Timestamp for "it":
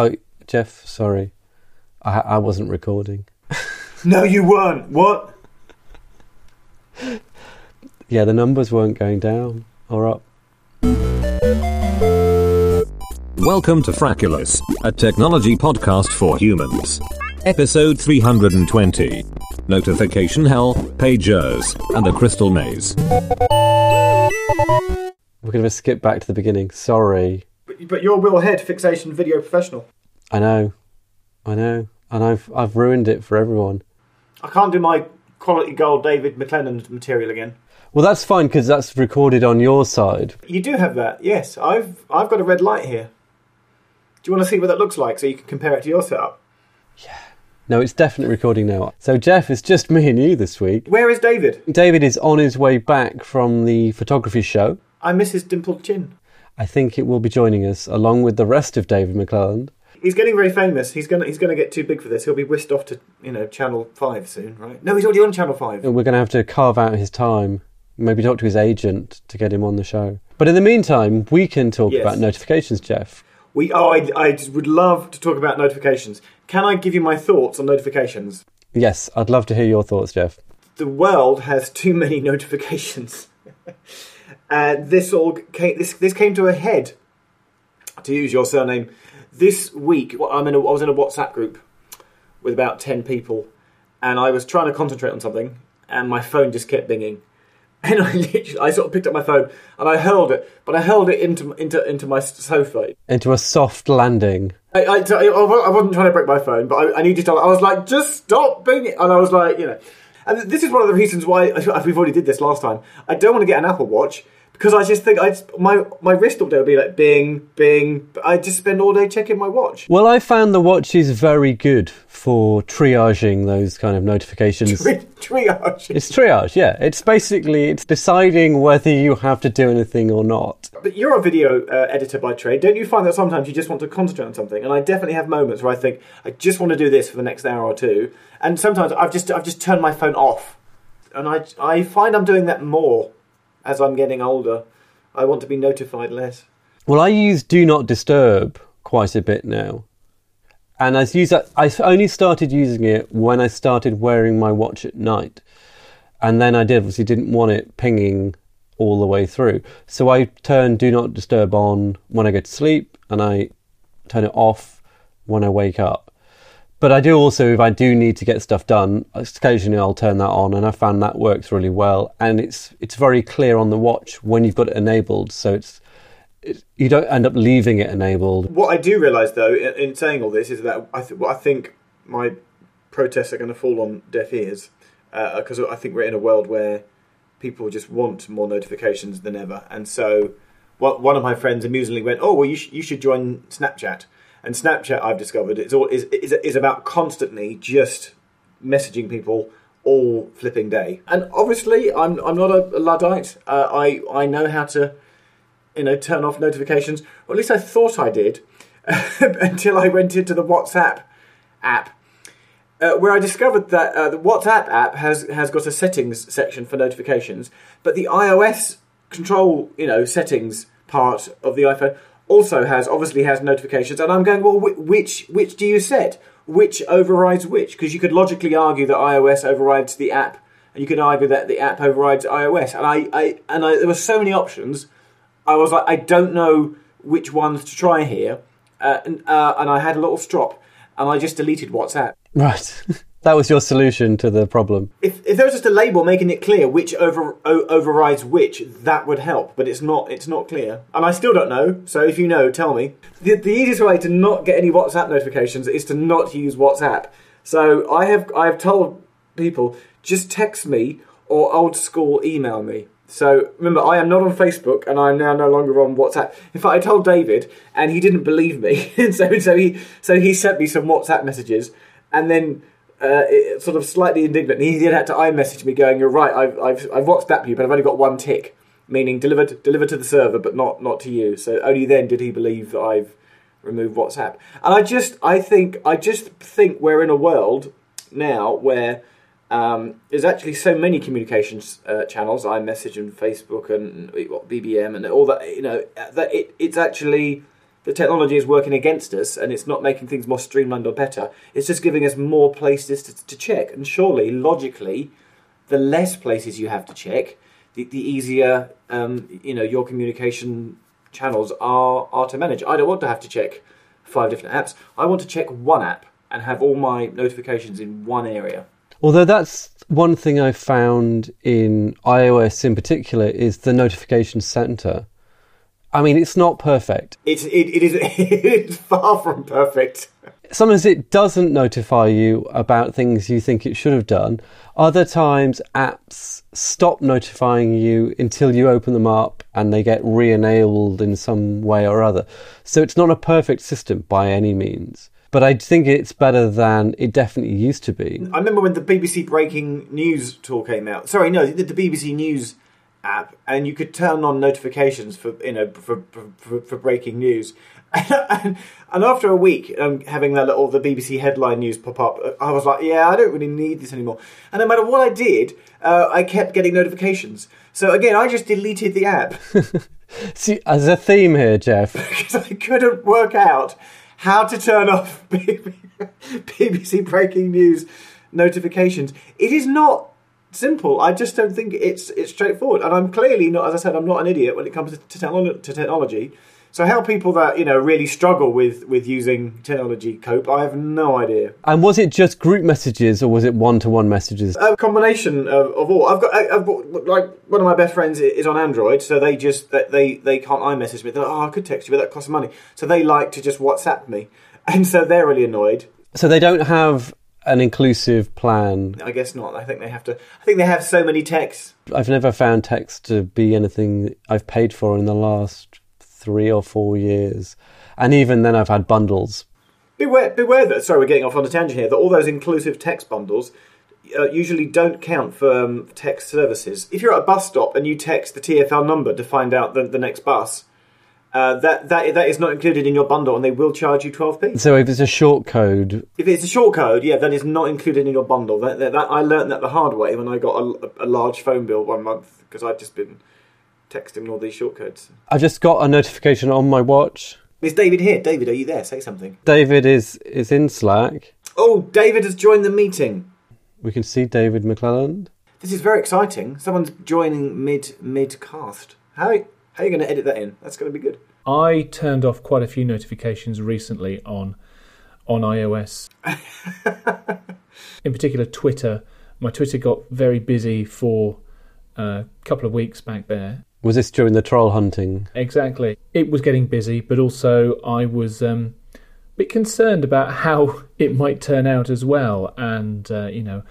33.08-33.22, 45.76-45.82, 56.98-57.06, 100.32-100.50, 101.10-101.20, 108.86-108.96, 152.84-153.12, 157.52-157.76, 164.24-164.30, 174.68-174.76, 177.78-177.90, 246.30-246.40, 296.34-296.54, 327.44-327.68, 327.68-327.82, 330.86-331.10, 333.66-333.76, 346.96-347.12, 379.38-379.52, 384.66-384.72, 391.98-392.10, 393.44-393.54, 476.12-476.28, 480.98-481.14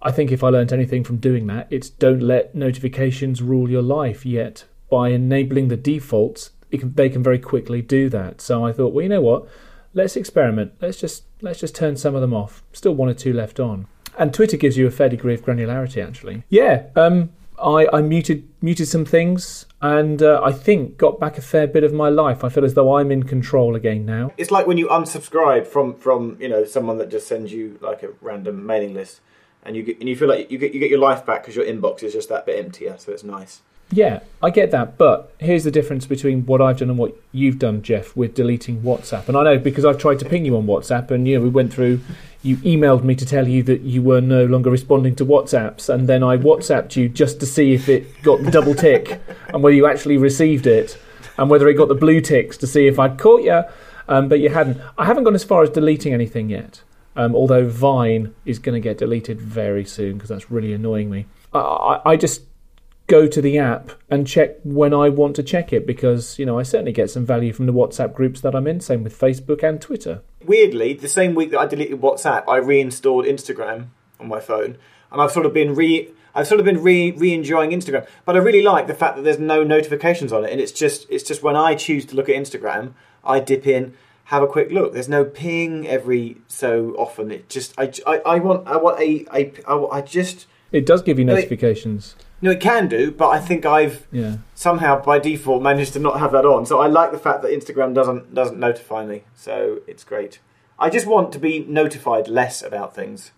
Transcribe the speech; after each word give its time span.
I 0.00 0.10
think 0.10 0.32
if 0.32 0.42
I 0.42 0.48
learnt 0.48 0.72
anything 0.72 1.04
from 1.04 1.18
doing 1.18 1.48
that, 1.48 1.66
it's 1.68 1.90
don't 1.90 2.22
let 2.22 2.54
notifications 2.54 3.42
rule 3.42 3.68
your 3.68 3.82
life 3.82 4.24
yet 4.24 4.64
by 4.90 5.08
enabling 5.08 5.68
the 5.68 5.76
defaults, 5.76 6.50
can, 6.78 6.94
they 6.94 7.08
can 7.08 7.22
very 7.22 7.38
quickly 7.38 7.82
do 7.82 8.08
that. 8.10 8.40
So 8.40 8.64
I 8.64 8.72
thought, 8.72 8.92
well, 8.92 9.02
you 9.02 9.08
know 9.08 9.20
what? 9.20 9.46
Let's 9.92 10.16
experiment. 10.16 10.72
Let's 10.80 10.98
just 10.98 11.24
let's 11.40 11.60
just 11.60 11.74
turn 11.76 11.96
some 11.96 12.14
of 12.14 12.20
them 12.20 12.34
off. 12.34 12.62
Still 12.72 12.94
one 12.94 13.08
or 13.08 13.14
two 13.14 13.32
left 13.32 13.60
on. 13.60 13.86
And 14.18 14.32
Twitter 14.32 14.56
gives 14.56 14.76
you 14.76 14.86
a 14.86 14.90
fair 14.90 15.08
degree 15.08 15.34
of 15.34 15.44
granularity, 15.44 16.04
actually. 16.04 16.44
Yeah, 16.48 16.86
um, 16.96 17.30
I, 17.58 17.86
I 17.92 18.02
muted 18.02 18.48
muted 18.60 18.88
some 18.88 19.04
things, 19.04 19.66
and 19.80 20.22
uh, 20.22 20.40
I 20.42 20.52
think 20.52 20.96
got 20.98 21.20
back 21.20 21.38
a 21.38 21.42
fair 21.42 21.66
bit 21.66 21.84
of 21.84 21.92
my 21.92 22.08
life. 22.08 22.42
I 22.42 22.48
feel 22.48 22.64
as 22.64 22.74
though 22.74 22.96
I'm 22.96 23.12
in 23.12 23.22
control 23.22 23.76
again 23.76 24.04
now. 24.04 24.32
It's 24.36 24.50
like 24.50 24.66
when 24.66 24.78
you 24.78 24.88
unsubscribe 24.88 25.66
from 25.66 25.94
from 25.94 26.36
you 26.40 26.48
know 26.48 26.64
someone 26.64 26.98
that 26.98 27.10
just 27.10 27.28
sends 27.28 27.52
you 27.52 27.78
like 27.80 28.02
a 28.02 28.08
random 28.20 28.66
mailing 28.66 28.94
list, 28.94 29.20
and 29.64 29.76
you 29.76 29.82
get, 29.84 30.00
and 30.00 30.08
you 30.08 30.16
feel 30.16 30.28
like 30.28 30.50
you 30.50 30.58
get 30.58 30.74
you 30.74 30.80
get 30.80 30.90
your 30.90 30.98
life 30.98 31.24
back 31.24 31.42
because 31.42 31.54
your 31.54 31.64
inbox 31.64 32.02
is 32.02 32.12
just 32.12 32.28
that 32.28 32.46
bit 32.46 32.64
emptier. 32.64 32.96
So 32.98 33.12
it's 33.12 33.24
nice. 33.24 33.62
Yeah, 33.94 34.20
I 34.42 34.50
get 34.50 34.72
that, 34.72 34.98
but 34.98 35.32
here's 35.38 35.62
the 35.62 35.70
difference 35.70 36.04
between 36.04 36.44
what 36.46 36.60
I've 36.60 36.78
done 36.78 36.90
and 36.90 36.98
what 36.98 37.14
you've 37.30 37.60
done, 37.60 37.80
Jeff, 37.80 38.16
with 38.16 38.34
deleting 38.34 38.82
WhatsApp. 38.82 39.28
And 39.28 39.36
I 39.36 39.44
know 39.44 39.56
because 39.56 39.84
I've 39.84 39.98
tried 39.98 40.18
to 40.18 40.24
ping 40.24 40.44
you 40.44 40.56
on 40.56 40.66
WhatsApp, 40.66 41.12
and 41.12 41.28
you 41.28 41.38
know 41.38 41.44
we 41.44 41.48
went 41.48 41.72
through. 41.72 42.00
You 42.42 42.56
emailed 42.58 43.04
me 43.04 43.14
to 43.14 43.24
tell 43.24 43.46
you 43.46 43.62
that 43.62 43.82
you 43.82 44.02
were 44.02 44.20
no 44.20 44.46
longer 44.46 44.68
responding 44.68 45.14
to 45.16 45.24
WhatsApps, 45.24 45.88
and 45.88 46.08
then 46.08 46.24
I 46.24 46.36
WhatsApped 46.36 46.96
you 46.96 47.08
just 47.08 47.38
to 47.38 47.46
see 47.46 47.72
if 47.72 47.88
it 47.88 48.20
got 48.24 48.42
the 48.42 48.50
double 48.50 48.74
tick 48.74 49.20
and 49.48 49.62
whether 49.62 49.76
you 49.76 49.86
actually 49.86 50.16
received 50.16 50.66
it, 50.66 50.98
and 51.38 51.48
whether 51.48 51.68
it 51.68 51.74
got 51.74 51.86
the 51.86 51.94
blue 51.94 52.20
ticks 52.20 52.56
to 52.58 52.66
see 52.66 52.88
if 52.88 52.98
I'd 52.98 53.16
caught 53.16 53.44
you, 53.44 53.62
um, 54.08 54.28
but 54.28 54.40
you 54.40 54.48
hadn't. 54.48 54.80
I 54.98 55.04
haven't 55.04 55.22
gone 55.22 55.36
as 55.36 55.44
far 55.44 55.62
as 55.62 55.70
deleting 55.70 56.12
anything 56.12 56.50
yet, 56.50 56.82
um, 57.14 57.36
although 57.36 57.68
Vine 57.68 58.34
is 58.44 58.58
going 58.58 58.74
to 58.74 58.80
get 58.80 58.98
deleted 58.98 59.40
very 59.40 59.84
soon 59.84 60.14
because 60.14 60.30
that's 60.30 60.50
really 60.50 60.72
annoying 60.72 61.10
me. 61.10 61.26
I, 61.52 61.60
I, 61.60 62.10
I 62.10 62.16
just 62.16 62.40
go 63.06 63.26
to 63.26 63.42
the 63.42 63.58
app 63.58 63.90
and 64.10 64.26
check 64.26 64.56
when 64.64 64.94
I 64.94 65.08
want 65.08 65.36
to 65.36 65.42
check 65.42 65.72
it 65.72 65.86
because, 65.86 66.38
you 66.38 66.46
know, 66.46 66.58
I 66.58 66.62
certainly 66.62 66.92
get 66.92 67.10
some 67.10 67.26
value 67.26 67.52
from 67.52 67.66
the 67.66 67.72
WhatsApp 67.72 68.14
groups 68.14 68.40
that 68.40 68.54
I'm 68.54 68.66
in, 68.66 68.80
same 68.80 69.04
with 69.04 69.18
Facebook 69.18 69.62
and 69.62 69.80
Twitter. 69.80 70.22
Weirdly, 70.44 70.94
the 70.94 71.08
same 71.08 71.34
week 71.34 71.50
that 71.50 71.60
I 71.60 71.66
deleted 71.66 72.00
WhatsApp, 72.00 72.44
I 72.48 72.56
reinstalled 72.56 73.26
Instagram 73.26 73.88
on 74.18 74.28
my 74.28 74.40
phone 74.40 74.78
and 75.14 75.22
I've 75.22 75.32
sort 75.32 75.46
of 75.46 75.54
been 75.54 75.74
re 75.74 76.10
I've 76.34 76.48
sort 76.48 76.58
of 76.58 76.66
been 76.66 76.82
re 76.82 77.32
enjoying 77.32 77.70
Instagram, 77.70 78.06
but 78.24 78.36
I 78.36 78.40
really 78.40 78.62
like 78.62 78.88
the 78.88 78.94
fact 78.94 79.16
that 79.16 79.22
there's 79.22 79.38
no 79.38 79.62
notifications 79.62 80.32
on 80.32 80.44
it, 80.44 80.50
and 80.50 80.60
it's 80.60 80.72
just 80.72 81.06
it's 81.08 81.24
just 81.24 81.42
when 81.42 81.56
I 81.56 81.76
choose 81.76 82.04
to 82.06 82.16
look 82.16 82.28
at 82.28 82.34
Instagram, 82.34 82.92
I 83.22 83.38
dip 83.40 83.66
in, 83.66 83.94
have 84.24 84.42
a 84.42 84.46
quick 84.48 84.70
look. 84.72 84.92
There's 84.92 85.08
no 85.08 85.24
ping 85.24 85.86
every 85.86 86.38
so 86.48 86.90
often. 86.98 87.30
It 87.30 87.48
just 87.48 87.72
I, 87.78 87.92
I, 88.06 88.18
I 88.18 88.38
want 88.40 88.66
I 88.66 88.76
want 88.76 89.00
a, 89.00 89.24
a 89.32 89.52
I, 89.66 89.98
I 89.98 90.00
just 90.02 90.46
it 90.72 90.84
does 90.84 91.02
give 91.02 91.20
you 91.20 91.24
notifications. 91.24 92.16
No, 92.44 92.50
it 92.50 92.60
can 92.60 92.88
do, 92.88 93.10
but 93.10 93.30
I 93.30 93.40
think 93.40 93.64
I've 93.64 94.06
yeah. 94.12 94.36
somehow 94.54 95.02
by 95.02 95.18
default 95.18 95.62
managed 95.62 95.94
to 95.94 95.98
not 95.98 96.20
have 96.20 96.32
that 96.32 96.44
on. 96.44 96.66
So 96.66 96.78
I 96.78 96.88
like 96.88 97.10
the 97.10 97.18
fact 97.18 97.40
that 97.40 97.50
Instagram 97.50 97.94
doesn't 97.94 98.34
doesn't 98.34 98.58
notify 98.58 99.06
me. 99.06 99.22
So 99.34 99.80
it's 99.86 100.04
great. 100.04 100.40
I 100.78 100.90
just 100.90 101.06
want 101.06 101.32
to 101.32 101.38
be 101.38 101.60
notified 101.60 102.28
less 102.28 102.62
about 102.62 102.94
things. 102.94 103.30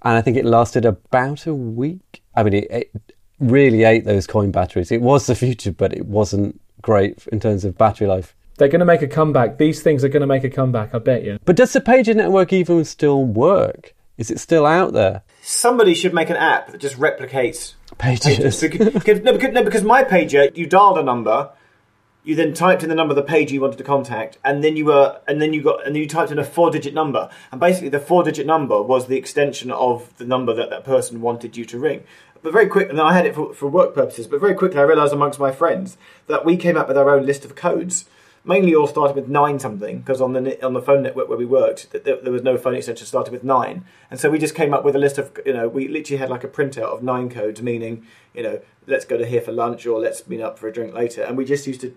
and 0.02 0.16
I 0.16 0.20
think 0.22 0.36
it 0.36 0.44
lasted 0.44 0.84
about 0.84 1.46
a 1.46 1.54
week. 1.54 2.22
I 2.34 2.42
mean, 2.42 2.54
it, 2.54 2.66
it 2.70 2.90
really 3.38 3.84
ate 3.84 4.04
those 4.04 4.26
coin 4.26 4.50
batteries. 4.50 4.90
It 4.90 5.02
was 5.02 5.26
the 5.26 5.34
future, 5.34 5.72
but 5.72 5.92
it 5.92 6.06
wasn't 6.06 6.60
great 6.82 7.26
in 7.30 7.38
terms 7.38 7.64
of 7.64 7.76
battery 7.78 8.06
life. 8.06 8.34
They're 8.56 8.68
going 8.68 8.80
to 8.80 8.86
make 8.86 9.02
a 9.02 9.08
comeback. 9.08 9.58
These 9.58 9.82
things 9.82 10.04
are 10.04 10.08
going 10.08 10.20
to 10.22 10.26
make 10.26 10.44
a 10.44 10.50
comeback. 10.50 10.94
I 10.94 10.98
bet 10.98 11.24
you. 11.24 11.38
But 11.44 11.56
does 11.56 11.72
the 11.72 11.80
pager 11.80 12.14
network 12.14 12.52
even 12.52 12.84
still 12.84 13.24
work? 13.24 13.94
Is 14.20 14.30
it 14.30 14.38
still 14.38 14.66
out 14.66 14.92
there? 14.92 15.22
Somebody 15.40 15.94
should 15.94 16.12
make 16.12 16.28
an 16.28 16.36
app 16.36 16.70
that 16.70 16.78
just 16.78 16.98
replicates 16.98 17.72
Pages. 17.96 18.60
because, 18.60 18.90
because, 18.92 19.20
no, 19.22 19.32
because, 19.32 19.54
no, 19.54 19.64
because 19.64 19.82
my 19.82 20.04
pager, 20.04 20.54
you 20.54 20.66
dialed 20.66 20.98
a 20.98 21.02
number, 21.02 21.50
you 22.22 22.34
then 22.34 22.52
typed 22.52 22.82
in 22.82 22.90
the 22.90 22.94
number 22.94 23.12
of 23.12 23.16
the 23.16 23.32
pager 23.32 23.52
you 23.52 23.62
wanted 23.62 23.78
to 23.78 23.84
contact, 23.84 24.36
and 24.44 24.62
then 24.62 24.76
you 24.76 24.84
were, 24.84 25.18
and 25.26 25.40
then 25.40 25.54
you 25.54 25.62
got, 25.62 25.86
and 25.86 25.94
then 25.94 26.02
you 26.02 26.06
typed 26.06 26.30
in 26.30 26.38
a 26.38 26.44
four-digit 26.44 26.92
number, 26.92 27.30
and 27.50 27.58
basically 27.58 27.88
the 27.88 27.98
four-digit 27.98 28.46
number 28.46 28.82
was 28.82 29.06
the 29.06 29.16
extension 29.16 29.70
of 29.70 30.14
the 30.18 30.26
number 30.26 30.52
that 30.52 30.68
that 30.68 30.84
person 30.84 31.22
wanted 31.22 31.56
you 31.56 31.64
to 31.64 31.78
ring. 31.78 32.04
But 32.42 32.52
very 32.52 32.66
quick, 32.66 32.90
and 32.90 33.00
I 33.00 33.14
had 33.14 33.24
it 33.24 33.34
for, 33.34 33.54
for 33.54 33.68
work 33.68 33.94
purposes. 33.94 34.26
But 34.26 34.40
very 34.40 34.54
quickly, 34.54 34.80
I 34.80 34.82
realised 34.82 35.14
amongst 35.14 35.40
my 35.40 35.50
friends 35.50 35.96
that 36.26 36.44
we 36.44 36.58
came 36.58 36.76
up 36.76 36.88
with 36.88 36.98
our 36.98 37.08
own 37.08 37.24
list 37.24 37.46
of 37.46 37.54
codes. 37.54 38.04
Mainly, 38.44 38.74
all 38.74 38.86
started 38.86 39.14
with 39.14 39.28
nine 39.28 39.58
something 39.58 39.98
because 39.98 40.20
on 40.20 40.32
the 40.32 40.64
on 40.64 40.72
the 40.72 40.80
phone 40.80 41.02
network 41.02 41.28
where 41.28 41.36
we 41.36 41.44
worked, 41.44 41.92
there, 41.92 42.16
there 42.16 42.32
was 42.32 42.42
no 42.42 42.56
phone 42.56 42.74
extension 42.74 43.06
started 43.06 43.32
with 43.32 43.44
nine, 43.44 43.84
and 44.10 44.18
so 44.18 44.30
we 44.30 44.38
just 44.38 44.54
came 44.54 44.72
up 44.72 44.84
with 44.84 44.96
a 44.96 44.98
list 44.98 45.18
of 45.18 45.38
you 45.44 45.52
know 45.52 45.68
we 45.68 45.88
literally 45.88 46.18
had 46.18 46.30
like 46.30 46.44
a 46.44 46.48
printout 46.48 46.94
of 46.94 47.02
nine 47.02 47.28
codes, 47.28 47.60
meaning 47.60 48.06
you 48.32 48.42
know 48.42 48.60
let's 48.86 49.04
go 49.04 49.18
to 49.18 49.26
here 49.26 49.42
for 49.42 49.52
lunch 49.52 49.86
or 49.86 50.00
let's 50.00 50.26
meet 50.26 50.40
up 50.40 50.58
for 50.58 50.68
a 50.68 50.72
drink 50.72 50.94
later, 50.94 51.22
and 51.22 51.36
we 51.36 51.44
just 51.44 51.66
used 51.66 51.82
to 51.82 51.94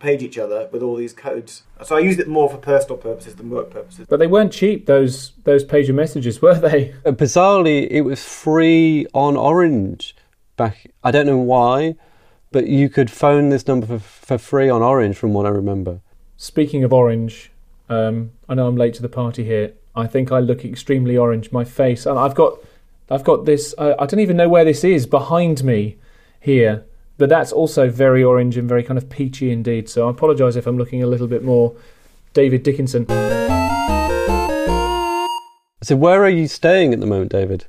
page 0.00 0.22
each 0.22 0.38
other 0.38 0.68
with 0.72 0.82
all 0.82 0.96
these 0.96 1.12
codes. 1.12 1.62
So 1.84 1.96
I 1.96 2.00
used 2.00 2.18
it 2.18 2.28
more 2.28 2.50
for 2.50 2.56
personal 2.56 2.96
purposes 2.96 3.36
than 3.36 3.48
work 3.50 3.70
purposes. 3.70 4.06
But 4.08 4.18
they 4.18 4.26
weren't 4.26 4.52
cheap. 4.52 4.86
Those 4.86 5.32
those 5.44 5.64
pager 5.64 5.94
messages 5.94 6.42
were 6.42 6.58
they? 6.58 6.94
Uh, 7.04 7.12
bizarrely, 7.12 7.88
it 7.90 8.02
was 8.02 8.22
free 8.22 9.06
on 9.14 9.36
Orange 9.36 10.14
back. 10.56 10.90
I 11.02 11.10
don't 11.10 11.26
know 11.26 11.38
why, 11.38 11.94
but 12.50 12.66
you 12.66 12.88
could 12.88 13.10
phone 13.10 13.50
this 13.50 13.66
number 13.66 13.86
for, 13.86 13.98
for 13.98 14.38
free 14.38 14.68
on 14.68 14.82
Orange, 14.82 15.16
from 15.16 15.32
what 15.32 15.46
I 15.46 15.50
remember. 15.50 16.00
Speaking 16.36 16.84
of 16.84 16.92
orange, 16.92 17.50
um, 17.88 18.30
I 18.48 18.54
know 18.54 18.68
I'm 18.68 18.76
late 18.76 18.94
to 18.94 19.02
the 19.02 19.08
party 19.08 19.44
here. 19.44 19.72
I 19.94 20.06
think 20.06 20.30
I 20.30 20.38
look 20.38 20.64
extremely 20.64 21.16
orange. 21.16 21.50
My 21.50 21.64
face, 21.64 22.06
and 22.06 22.18
I've 22.18 22.34
got, 22.34 22.58
I've 23.10 23.24
got 23.24 23.44
this. 23.44 23.74
Uh, 23.76 23.94
I 23.98 24.06
don't 24.06 24.20
even 24.20 24.36
know 24.36 24.48
where 24.48 24.64
this 24.64 24.84
is 24.84 25.06
behind 25.06 25.64
me 25.64 25.96
here, 26.40 26.84
but 27.16 27.28
that's 27.28 27.50
also 27.50 27.90
very 27.90 28.22
orange 28.22 28.56
and 28.56 28.68
very 28.68 28.84
kind 28.84 28.96
of 28.96 29.10
peachy 29.10 29.50
indeed. 29.50 29.88
So 29.88 30.06
I 30.06 30.10
apologise 30.10 30.54
if 30.54 30.66
I'm 30.66 30.78
looking 30.78 31.02
a 31.02 31.06
little 31.06 31.26
bit 31.26 31.42
more 31.42 31.74
David 32.32 32.62
Dickinson. 32.62 33.06
So, 35.82 35.96
where 35.96 36.22
are 36.22 36.28
you 36.28 36.46
staying 36.46 36.92
at 36.92 37.00
the 37.00 37.06
moment, 37.06 37.32
David? 37.32 37.66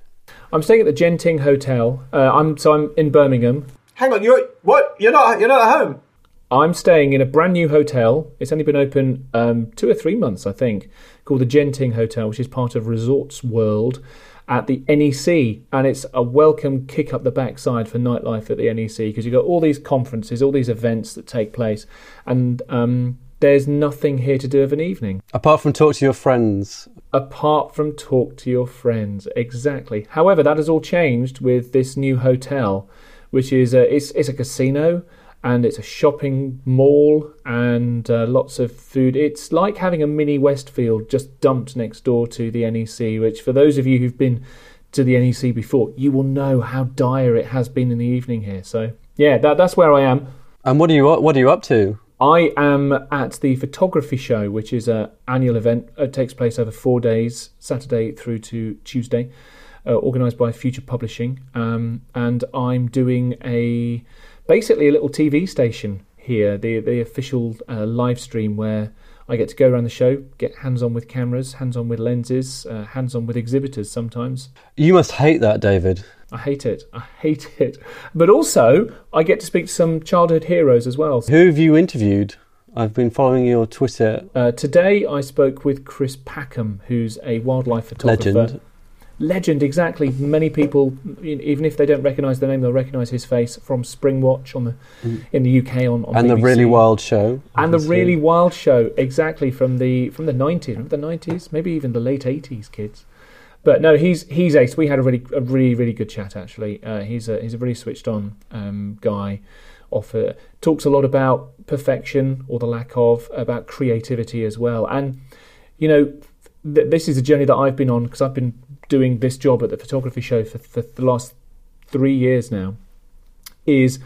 I'm 0.51 0.61
staying 0.61 0.81
at 0.81 0.85
the 0.85 0.93
Genting 0.93 1.41
Hotel. 1.41 2.03
Uh, 2.11 2.31
I'm 2.33 2.57
so 2.57 2.73
I'm 2.73 2.91
in 2.97 3.11
Birmingham. 3.11 3.65
Hang 3.99 4.13
on, 4.13 4.23
you're 4.23 4.47
what? 4.61 4.95
You're 4.97 5.11
not 5.11 5.41
you're 5.41 5.49
not 5.49 5.61
at 5.61 5.77
home. 5.77 6.01
I'm 6.49 6.73
staying 6.73 7.11
in 7.11 7.19
a 7.19 7.25
brand 7.25 7.51
new 7.51 7.67
hotel. 7.67 8.31
It's 8.39 8.53
only 8.53 8.63
been 8.63 8.77
open 8.77 9.27
um, 9.33 9.71
two 9.75 9.89
or 9.89 9.93
three 9.93 10.15
months, 10.15 10.47
I 10.47 10.53
think, 10.53 10.89
called 11.25 11.41
the 11.41 11.45
Genting 11.45 11.95
Hotel, 11.95 12.29
which 12.29 12.39
is 12.39 12.47
part 12.47 12.75
of 12.75 12.87
Resorts 12.87 13.43
World 13.43 14.01
at 14.47 14.67
the 14.67 14.85
NEC. 14.87 15.63
And 15.73 15.85
it's 15.85 16.05
a 16.13 16.23
welcome 16.23 16.87
kick 16.87 17.13
up 17.13 17.25
the 17.25 17.31
backside 17.31 17.89
for 17.89 17.99
nightlife 17.99 18.49
at 18.49 18.55
the 18.55 18.73
NEC 18.73 18.97
because 18.99 19.25
you've 19.25 19.33
got 19.33 19.43
all 19.43 19.59
these 19.59 19.77
conferences, 19.77 20.41
all 20.41 20.53
these 20.53 20.69
events 20.69 21.13
that 21.15 21.27
take 21.27 21.51
place. 21.51 21.85
And 22.25 22.61
um, 22.69 23.19
there's 23.41 23.67
nothing 23.67 24.19
here 24.19 24.37
to 24.37 24.47
do 24.47 24.61
of 24.61 24.71
an 24.71 24.79
evening 24.79 25.21
Apart 25.33 25.59
from 25.59 25.73
talk 25.73 25.95
to 25.95 26.05
your 26.05 26.13
friends, 26.13 26.87
apart 27.11 27.75
from 27.75 27.91
talk 27.91 28.37
to 28.37 28.49
your 28.49 28.65
friends. 28.65 29.27
Exactly. 29.35 30.07
However, 30.11 30.41
that 30.41 30.55
has 30.55 30.69
all 30.69 30.79
changed 30.79 31.41
with 31.41 31.73
this 31.73 31.97
new 31.97 32.17
hotel, 32.17 32.89
which 33.31 33.51
is 33.53 33.73
a, 33.73 33.93
it's, 33.93 34.11
it's 34.11 34.29
a 34.29 34.33
casino 34.33 35.03
and 35.43 35.65
it's 35.65 35.77
a 35.77 35.81
shopping 35.83 36.61
mall 36.65 37.31
and 37.45 38.09
uh, 38.09 38.25
lots 38.27 38.59
of 38.59 38.75
food. 38.75 39.15
It's 39.15 39.51
like 39.51 39.77
having 39.77 40.03
a 40.03 40.07
mini 40.07 40.37
Westfield 40.37 41.09
just 41.09 41.39
dumped 41.39 41.75
next 41.75 42.03
door 42.03 42.27
to 42.27 42.51
the 42.51 42.69
NEC, 42.69 43.21
which 43.21 43.41
for 43.41 43.53
those 43.53 43.77
of 43.77 43.87
you 43.87 43.99
who've 43.99 44.17
been 44.17 44.43
to 44.91 45.03
the 45.03 45.17
NEC 45.17 45.53
before, 45.53 45.93
you 45.95 46.11
will 46.11 46.23
know 46.23 46.61
how 46.61 46.85
dire 46.85 47.35
it 47.35 47.47
has 47.47 47.69
been 47.69 47.91
in 47.91 47.97
the 47.97 48.05
evening 48.05 48.41
here. 48.41 48.63
So 48.63 48.91
yeah, 49.15 49.37
that, 49.37 49.57
that's 49.57 49.77
where 49.77 49.93
I 49.93 50.01
am. 50.01 50.27
and 50.65 50.79
what 50.79 50.89
are 50.89 50.93
you 50.93 51.05
what 51.07 51.35
are 51.35 51.39
you 51.39 51.49
up 51.49 51.61
to? 51.63 51.99
I 52.21 52.51
am 52.57 52.91
at 53.11 53.39
the 53.39 53.55
photography 53.55 54.17
show, 54.17 54.51
which 54.51 54.73
is 54.73 54.89
an 54.89 55.09
annual 55.27 55.55
event. 55.55 55.87
It 55.97 56.11
takes 56.11 56.33
place 56.33 56.59
over 56.59 56.71
four 56.71 56.99
days, 56.99 57.51
Saturday 57.59 58.11
through 58.11 58.39
to 58.39 58.73
Tuesday, 58.83 59.31
uh, 59.85 59.95
organised 59.95 60.37
by 60.37 60.51
Future 60.51 60.81
Publishing, 60.81 61.39
um, 61.55 62.01
and 62.15 62.43
I'm 62.53 62.87
doing 62.87 63.35
a 63.43 64.03
basically 64.47 64.87
a 64.87 64.91
little 64.91 65.09
TV 65.09 65.47
station 65.47 66.05
here, 66.17 66.57
the 66.57 66.79
the 66.79 67.01
official 67.01 67.55
uh, 67.67 67.85
live 67.85 68.19
stream 68.19 68.55
where 68.57 68.91
I 69.27 69.35
get 69.35 69.49
to 69.49 69.55
go 69.55 69.69
around 69.69 69.83
the 69.83 69.89
show, 69.91 70.23
get 70.39 70.55
hands 70.57 70.81
on 70.81 70.93
with 70.93 71.07
cameras, 71.07 71.53
hands 71.53 71.77
on 71.77 71.87
with 71.87 71.99
lenses, 71.99 72.65
uh, 72.65 72.85
hands 72.85 73.13
on 73.15 73.27
with 73.27 73.37
exhibitors 73.37 73.89
sometimes. 73.91 74.49
You 74.75 74.93
must 74.93 75.11
hate 75.13 75.39
that, 75.41 75.59
David. 75.59 76.03
I 76.31 76.37
hate 76.37 76.65
it. 76.65 76.83
I 76.93 77.03
hate 77.21 77.49
it. 77.59 77.77
But 78.15 78.29
also, 78.29 78.91
I 79.13 79.21
get 79.23 79.39
to 79.41 79.45
speak 79.45 79.67
to 79.67 79.71
some 79.71 80.01
childhood 80.01 80.45
heroes 80.45 80.87
as 80.87 80.97
well. 80.97 81.21
Who 81.21 81.45
have 81.45 81.57
you 81.59 81.77
interviewed? 81.77 82.35
I've 82.75 82.93
been 82.93 83.09
following 83.09 83.45
your 83.45 83.65
Twitter 83.67 84.25
Uh, 84.35 84.51
today, 84.51 85.05
I 85.05 85.21
spoke 85.21 85.65
with 85.65 85.85
Chris 85.85 86.15
Packham, 86.15 86.81
who's 86.87 87.17
a 87.23 87.39
wildlife 87.39 87.87
photographer. 87.87 88.31
legend. 88.31 88.61
Legend, 89.19 89.61
exactly. 89.61 90.11
Many 90.11 90.49
people, 90.49 90.93
even 91.21 91.65
if 91.65 91.75
they 91.75 91.85
don't 91.85 92.01
recognise 92.01 92.39
the 92.39 92.47
name, 92.47 92.61
they'll 92.61 92.71
recognise 92.71 93.09
his 93.09 93.25
face 93.25 93.57
from 93.57 93.83
Springwatch 93.83 94.55
on 94.55 94.63
the 94.63 94.75
in 95.33 95.43
the 95.43 95.59
UK 95.59 95.75
on, 95.87 96.05
on 96.05 96.13
Mm. 96.13 96.19
and 96.19 96.29
the 96.29 96.37
really 96.37 96.63
wild 96.65 97.01
show. 97.01 97.41
and 97.55 97.73
the 97.73 97.79
really 97.79 98.15
wild 98.15 98.53
show, 98.53 98.91
exactly 98.95 99.51
from 99.51 99.77
the 99.77 100.09
from 100.09 100.25
the 100.25 100.33
nineties, 100.33 100.75
remember 100.77 100.95
the 100.95 101.01
nineties, 101.05 101.51
maybe 101.51 101.71
even 101.71 101.91
the 101.91 101.99
late 101.99 102.25
eighties, 102.25 102.69
kids. 102.69 103.05
But 103.63 103.81
no, 103.81 103.97
he's 103.97 104.23
he's 104.29 104.55
ace. 104.55 104.77
We 104.77 104.87
had 104.87 104.99
a 104.99 105.01
really 105.01 105.21
a 105.35 105.41
really 105.41 105.75
really 105.75 105.91
good 105.93 106.09
chat 106.09 106.37
actually. 106.37 106.81
Uh, 106.81 107.01
he's 107.01 107.27
a 107.27 107.41
he's 107.41 107.53
a 107.53 107.57
really 107.57 107.75
switched 107.75 108.07
on 108.07 108.35
um, 108.51 108.97
guy. 109.01 109.41
Offer 109.91 110.35
talks 110.61 110.85
a 110.85 110.89
lot 110.89 111.03
about 111.03 111.49
perfection 111.65 112.45
or 112.47 112.57
the 112.59 112.67
lack 112.67 112.91
of, 112.95 113.29
about 113.35 113.67
creativity 113.67 114.45
as 114.45 114.57
well. 114.57 114.85
And 114.85 115.19
you 115.77 115.87
know, 115.89 116.13
th- 116.73 116.89
this 116.89 117.09
is 117.09 117.17
a 117.17 117.21
journey 117.21 117.43
that 117.45 117.55
I've 117.55 117.75
been 117.75 117.89
on 117.89 118.03
because 118.05 118.21
I've 118.21 118.33
been 118.35 118.53
doing 118.89 119.19
this 119.19 119.37
job 119.37 119.63
at 119.63 119.69
the 119.69 119.77
photography 119.77 120.21
show 120.21 120.43
for, 120.43 120.57
for 120.57 120.81
the 120.81 121.05
last 121.05 121.33
three 121.87 122.15
years 122.15 122.51
now. 122.51 122.75
Is 123.65 123.99